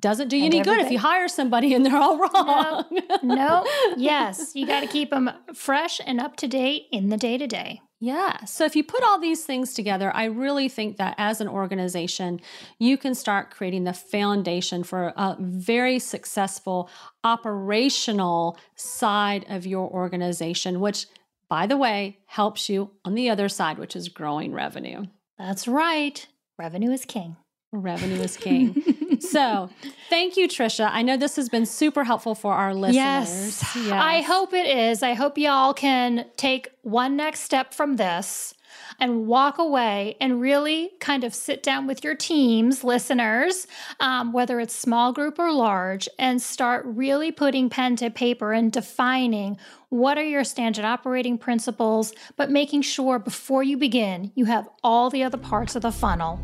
Doesn't 0.00 0.28
do 0.28 0.36
you 0.36 0.46
And 0.46 0.54
any 0.54 0.62
good 0.62 0.80
if 0.80 0.90
you 0.90 0.98
hire 0.98 1.28
somebody 1.28 1.74
and 1.74 1.84
they're 1.84 1.96
all 1.96 2.18
wrong. 2.18 2.84
No, 3.22 3.66
yes, 3.96 4.52
you 4.54 4.66
got 4.66 4.80
to 4.80 4.86
keep 4.86 5.10
them 5.10 5.30
fresh 5.54 6.00
and 6.06 6.20
up 6.20 6.36
to 6.36 6.48
date 6.48 6.86
in 6.90 7.10
the 7.10 7.16
day 7.16 7.36
to 7.36 7.46
day. 7.46 7.82
Yeah. 8.02 8.44
So 8.46 8.64
if 8.64 8.74
you 8.74 8.82
put 8.82 9.04
all 9.04 9.20
these 9.20 9.44
things 9.44 9.74
together, 9.74 10.10
I 10.14 10.24
really 10.24 10.70
think 10.70 10.96
that 10.96 11.14
as 11.18 11.42
an 11.42 11.48
organization, 11.48 12.40
you 12.78 12.96
can 12.96 13.14
start 13.14 13.50
creating 13.50 13.84
the 13.84 13.92
foundation 13.92 14.84
for 14.84 15.12
a 15.16 15.36
very 15.38 15.98
successful 15.98 16.88
operational 17.24 18.58
side 18.74 19.44
of 19.50 19.66
your 19.66 19.86
organization, 19.90 20.80
which, 20.80 21.08
by 21.50 21.66
the 21.66 21.76
way, 21.76 22.20
helps 22.24 22.70
you 22.70 22.90
on 23.04 23.14
the 23.14 23.28
other 23.28 23.50
side, 23.50 23.78
which 23.78 23.94
is 23.94 24.08
growing 24.08 24.54
revenue. 24.54 25.04
That's 25.38 25.68
right. 25.68 26.26
Revenue 26.58 26.92
is 26.92 27.04
king. 27.04 27.36
Revenue 27.70 28.20
is 28.22 28.38
king. 28.38 28.82
so, 29.18 29.70
thank 30.08 30.36
you, 30.36 30.48
Tricia. 30.48 30.88
I 30.90 31.02
know 31.02 31.16
this 31.16 31.36
has 31.36 31.48
been 31.48 31.66
super 31.66 32.04
helpful 32.04 32.34
for 32.34 32.52
our 32.52 32.74
listeners. 32.74 32.94
Yes. 32.94 33.76
I 33.90 34.20
hope 34.22 34.52
it 34.52 34.66
is. 34.66 35.02
I 35.02 35.14
hope 35.14 35.38
y'all 35.38 35.74
can 35.74 36.26
take 36.36 36.70
one 36.82 37.16
next 37.16 37.40
step 37.40 37.74
from 37.74 37.96
this 37.96 38.54
and 39.00 39.26
walk 39.26 39.58
away 39.58 40.16
and 40.20 40.40
really 40.40 40.90
kind 41.00 41.24
of 41.24 41.34
sit 41.34 41.62
down 41.62 41.86
with 41.86 42.04
your 42.04 42.14
teams, 42.14 42.84
listeners, 42.84 43.66
um, 43.98 44.32
whether 44.32 44.60
it's 44.60 44.74
small 44.74 45.12
group 45.12 45.38
or 45.38 45.52
large, 45.52 46.08
and 46.18 46.40
start 46.40 46.84
really 46.84 47.32
putting 47.32 47.70
pen 47.70 47.96
to 47.96 48.10
paper 48.10 48.52
and 48.52 48.70
defining 48.70 49.58
what 49.88 50.18
are 50.18 50.24
your 50.24 50.44
standard 50.44 50.84
operating 50.84 51.38
principles, 51.38 52.12
but 52.36 52.50
making 52.50 52.82
sure 52.82 53.18
before 53.18 53.62
you 53.62 53.76
begin, 53.76 54.30
you 54.34 54.44
have 54.44 54.68
all 54.84 55.10
the 55.10 55.24
other 55.24 55.38
parts 55.38 55.74
of 55.74 55.82
the 55.82 55.92
funnel 55.92 56.38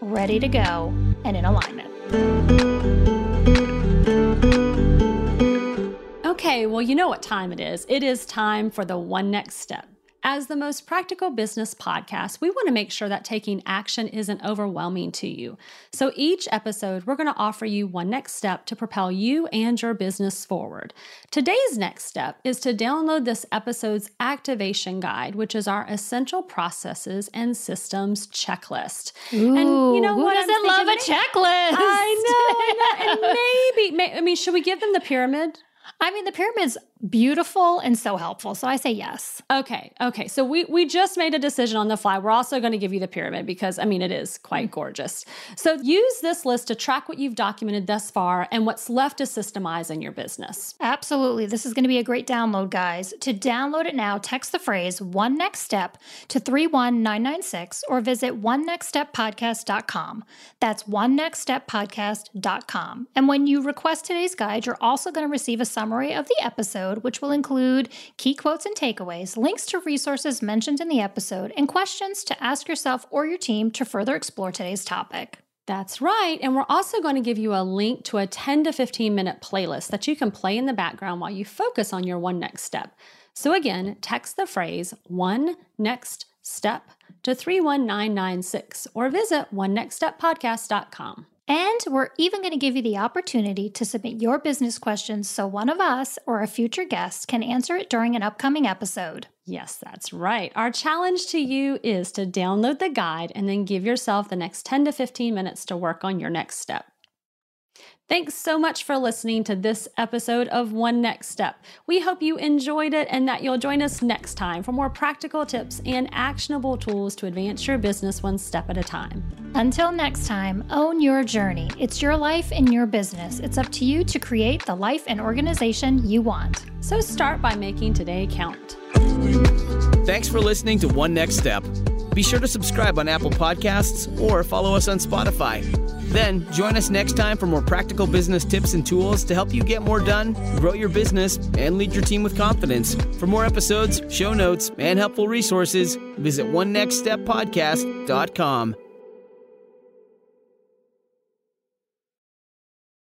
ready 0.00 0.38
to 0.38 0.48
go 0.48 0.92
and 1.24 1.36
in 1.36 1.44
alignment. 1.44 1.93
Okay, 6.24 6.66
well, 6.66 6.82
you 6.82 6.94
know 6.94 7.08
what 7.08 7.22
time 7.22 7.52
it 7.52 7.60
is. 7.60 7.86
It 7.88 8.02
is 8.02 8.26
time 8.26 8.70
for 8.70 8.84
the 8.84 8.98
one 8.98 9.30
next 9.30 9.56
step. 9.56 9.93
As 10.26 10.46
the 10.46 10.56
most 10.56 10.86
practical 10.86 11.28
business 11.28 11.74
podcast, 11.74 12.40
we 12.40 12.48
want 12.48 12.66
to 12.66 12.72
make 12.72 12.90
sure 12.90 13.10
that 13.10 13.26
taking 13.26 13.62
action 13.66 14.08
isn't 14.08 14.42
overwhelming 14.42 15.12
to 15.12 15.28
you. 15.28 15.58
So 15.92 16.12
each 16.16 16.48
episode, 16.50 17.06
we're 17.06 17.14
going 17.14 17.30
to 17.30 17.36
offer 17.36 17.66
you 17.66 17.86
one 17.86 18.08
next 18.08 18.34
step 18.34 18.64
to 18.66 18.74
propel 18.74 19.12
you 19.12 19.48
and 19.48 19.80
your 19.82 19.92
business 19.92 20.46
forward. 20.46 20.94
Today's 21.30 21.76
next 21.76 22.06
step 22.06 22.38
is 22.42 22.58
to 22.60 22.72
download 22.72 23.26
this 23.26 23.44
episode's 23.52 24.10
activation 24.18 24.98
guide, 24.98 25.34
which 25.34 25.54
is 25.54 25.68
our 25.68 25.84
essential 25.90 26.42
processes 26.42 27.28
and 27.34 27.54
systems 27.54 28.26
checklist. 28.28 29.12
Ooh, 29.34 29.54
and 29.54 29.94
you 29.94 30.00
know 30.00 30.14
who 30.14 30.24
what? 30.24 30.38
I'm 30.38 30.46
doesn't 30.46 30.66
love 30.66 30.88
a 30.88 30.96
checklist? 30.96 31.76
I 31.76 32.24
know, 32.24 32.54
I 32.56 33.04
know. 33.04 33.12
And 33.12 33.20
maybe, 33.76 33.94
may, 33.94 34.16
I 34.16 34.22
mean, 34.22 34.36
should 34.36 34.54
we 34.54 34.62
give 34.62 34.80
them 34.80 34.94
the 34.94 35.00
pyramid? 35.00 35.58
I 36.00 36.10
mean, 36.10 36.24
the 36.24 36.32
pyramid's 36.32 36.78
beautiful 37.08 37.80
and 37.80 37.98
so 37.98 38.16
helpful. 38.16 38.54
So 38.54 38.66
I 38.66 38.76
say 38.76 38.92
yes. 38.92 39.42
Okay, 39.50 39.92
okay. 40.00 40.28
So 40.28 40.44
we 40.44 40.64
we 40.64 40.86
just 40.86 41.16
made 41.16 41.34
a 41.34 41.38
decision 41.38 41.76
on 41.76 41.88
the 41.88 41.96
fly. 41.96 42.18
We're 42.18 42.30
also 42.30 42.60
going 42.60 42.72
to 42.72 42.78
give 42.78 42.92
you 42.92 43.00
the 43.00 43.08
pyramid 43.08 43.46
because 43.46 43.78
I 43.78 43.84
mean 43.84 44.00
it 44.00 44.12
is 44.12 44.38
quite 44.38 44.70
gorgeous. 44.70 45.24
So 45.56 45.74
use 45.82 46.20
this 46.20 46.44
list 46.44 46.68
to 46.68 46.74
track 46.74 47.08
what 47.08 47.18
you've 47.18 47.34
documented 47.34 47.86
thus 47.86 48.10
far 48.10 48.48
and 48.50 48.64
what's 48.64 48.88
left 48.88 49.18
to 49.18 49.24
systemize 49.24 49.90
in 49.90 50.00
your 50.00 50.12
business. 50.12 50.74
Absolutely. 50.80 51.46
This 51.46 51.66
is 51.66 51.74
going 51.74 51.84
to 51.84 51.88
be 51.88 51.98
a 51.98 52.04
great 52.04 52.26
download, 52.26 52.70
guys. 52.70 53.12
To 53.20 53.34
download 53.34 53.86
it 53.86 53.94
now, 53.94 54.18
text 54.18 54.52
the 54.52 54.58
phrase 54.58 55.00
one 55.02 55.36
next 55.36 55.60
step 55.60 55.98
to 56.28 56.40
31996 56.40 57.84
or 57.88 58.00
visit 58.00 58.36
one 58.36 58.64
next 58.64 58.88
step 58.88 59.12
podcast.com. 59.12 60.24
That's 60.60 60.86
one 60.86 61.16
next 61.16 61.40
step 61.40 61.66
podcast.com. 61.68 63.08
And 63.14 63.28
when 63.28 63.46
you 63.46 63.62
request 63.62 64.06
today's 64.06 64.34
guide, 64.34 64.66
you're 64.66 64.78
also 64.80 65.10
going 65.10 65.26
to 65.26 65.30
receive 65.30 65.60
a 65.60 65.66
summary 65.66 66.14
of 66.14 66.26
the 66.28 66.36
episode, 66.84 67.04
which 67.04 67.20
will 67.20 67.30
include 67.30 67.88
key 68.16 68.34
quotes 68.34 68.66
and 68.66 68.76
takeaways, 68.76 69.36
links 69.36 69.66
to 69.66 69.80
resources 69.80 70.42
mentioned 70.42 70.80
in 70.80 70.88
the 70.88 71.00
episode, 71.00 71.52
and 71.56 71.68
questions 71.68 72.24
to 72.24 72.42
ask 72.42 72.68
yourself 72.68 73.06
or 73.10 73.26
your 73.26 73.38
team 73.38 73.70
to 73.72 73.84
further 73.84 74.14
explore 74.14 74.52
today's 74.52 74.84
topic. 74.84 75.38
That's 75.66 76.02
right. 76.02 76.38
And 76.42 76.54
we're 76.54 76.66
also 76.68 77.00
going 77.00 77.14
to 77.14 77.22
give 77.22 77.38
you 77.38 77.54
a 77.54 77.64
link 77.64 78.04
to 78.04 78.18
a 78.18 78.26
10 78.26 78.64
to 78.64 78.72
15 78.72 79.14
minute 79.14 79.40
playlist 79.40 79.88
that 79.88 80.06
you 80.06 80.14
can 80.14 80.30
play 80.30 80.58
in 80.58 80.66
the 80.66 80.74
background 80.74 81.20
while 81.20 81.30
you 81.30 81.44
focus 81.44 81.92
on 81.92 82.04
your 82.04 82.18
one 82.18 82.38
next 82.38 82.64
step. 82.64 82.94
So 83.32 83.54
again, 83.54 83.96
text 84.02 84.36
the 84.36 84.46
phrase 84.46 84.92
one 85.04 85.56
next 85.78 86.26
step 86.42 86.90
to 87.22 87.34
31996 87.34 88.88
or 88.94 89.08
visit 89.08 89.46
onenextsteppodcast.com. 89.54 91.26
And 91.46 91.80
we're 91.88 92.10
even 92.16 92.40
going 92.40 92.52
to 92.52 92.58
give 92.58 92.74
you 92.74 92.82
the 92.82 92.96
opportunity 92.96 93.68
to 93.70 93.84
submit 93.84 94.22
your 94.22 94.38
business 94.38 94.78
questions 94.78 95.28
so 95.28 95.46
one 95.46 95.68
of 95.68 95.78
us 95.78 96.18
or 96.26 96.40
a 96.40 96.46
future 96.46 96.84
guest 96.84 97.28
can 97.28 97.42
answer 97.42 97.76
it 97.76 97.90
during 97.90 98.16
an 98.16 98.22
upcoming 98.22 98.66
episode. 98.66 99.26
Yes, 99.44 99.76
that's 99.76 100.12
right. 100.12 100.52
Our 100.56 100.70
challenge 100.70 101.26
to 101.28 101.38
you 101.38 101.78
is 101.82 102.12
to 102.12 102.24
download 102.24 102.78
the 102.78 102.88
guide 102.88 103.30
and 103.34 103.46
then 103.46 103.66
give 103.66 103.84
yourself 103.84 104.30
the 104.30 104.36
next 104.36 104.64
10 104.64 104.86
to 104.86 104.92
15 104.92 105.34
minutes 105.34 105.66
to 105.66 105.76
work 105.76 106.02
on 106.02 106.18
your 106.18 106.30
next 106.30 106.60
step. 106.60 106.86
Thanks 108.06 108.34
so 108.34 108.58
much 108.58 108.84
for 108.84 108.98
listening 108.98 109.44
to 109.44 109.56
this 109.56 109.88
episode 109.96 110.46
of 110.48 110.72
One 110.72 111.00
Next 111.00 111.28
Step. 111.28 111.64
We 111.86 112.00
hope 112.00 112.20
you 112.20 112.36
enjoyed 112.36 112.92
it 112.92 113.08
and 113.10 113.26
that 113.28 113.42
you'll 113.42 113.56
join 113.56 113.80
us 113.80 114.02
next 114.02 114.34
time 114.34 114.62
for 114.62 114.72
more 114.72 114.90
practical 114.90 115.46
tips 115.46 115.80
and 115.86 116.08
actionable 116.12 116.76
tools 116.76 117.16
to 117.16 117.26
advance 117.26 117.66
your 117.66 117.78
business 117.78 118.22
one 118.22 118.36
step 118.36 118.68
at 118.68 118.76
a 118.76 118.84
time. 118.84 119.24
Until 119.54 119.90
next 119.90 120.26
time, 120.26 120.64
own 120.70 121.00
your 121.00 121.24
journey. 121.24 121.70
It's 121.78 122.02
your 122.02 122.16
life 122.16 122.52
and 122.52 122.72
your 122.72 122.84
business. 122.84 123.40
It's 123.40 123.56
up 123.56 123.72
to 123.72 123.86
you 123.86 124.04
to 124.04 124.18
create 124.18 124.66
the 124.66 124.74
life 124.74 125.04
and 125.06 125.18
organization 125.18 126.06
you 126.06 126.20
want. 126.20 126.66
So 126.80 127.00
start 127.00 127.40
by 127.40 127.54
making 127.54 127.94
today 127.94 128.28
count. 128.30 128.76
Thanks 130.04 130.28
for 130.28 130.40
listening 130.40 130.78
to 130.80 130.88
One 130.88 131.14
Next 131.14 131.38
Step. 131.38 131.64
Be 132.14 132.22
sure 132.22 132.38
to 132.38 132.48
subscribe 132.48 132.98
on 132.98 133.08
Apple 133.08 133.30
Podcasts 133.30 134.20
or 134.20 134.44
follow 134.44 134.76
us 134.76 134.88
on 134.88 134.98
Spotify. 134.98 135.62
Then 136.12 136.46
join 136.52 136.76
us 136.76 136.90
next 136.90 137.16
time 137.16 137.36
for 137.36 137.46
more 137.46 137.62
practical 137.62 138.06
business 138.06 138.44
tips 138.44 138.72
and 138.72 138.86
tools 138.86 139.24
to 139.24 139.34
help 139.34 139.52
you 139.52 139.64
get 139.64 139.82
more 139.82 139.98
done, 139.98 140.34
grow 140.60 140.74
your 140.74 140.88
business, 140.88 141.38
and 141.58 141.76
lead 141.76 141.92
your 141.92 142.04
team 142.04 142.22
with 142.22 142.36
confidence. 142.36 142.94
For 143.18 143.26
more 143.26 143.44
episodes, 143.44 144.00
show 144.14 144.32
notes, 144.32 144.70
and 144.78 144.96
helpful 144.98 145.26
resources, 145.26 145.96
visit 146.16 146.46
onenextsteppodcast.com. 146.46 148.76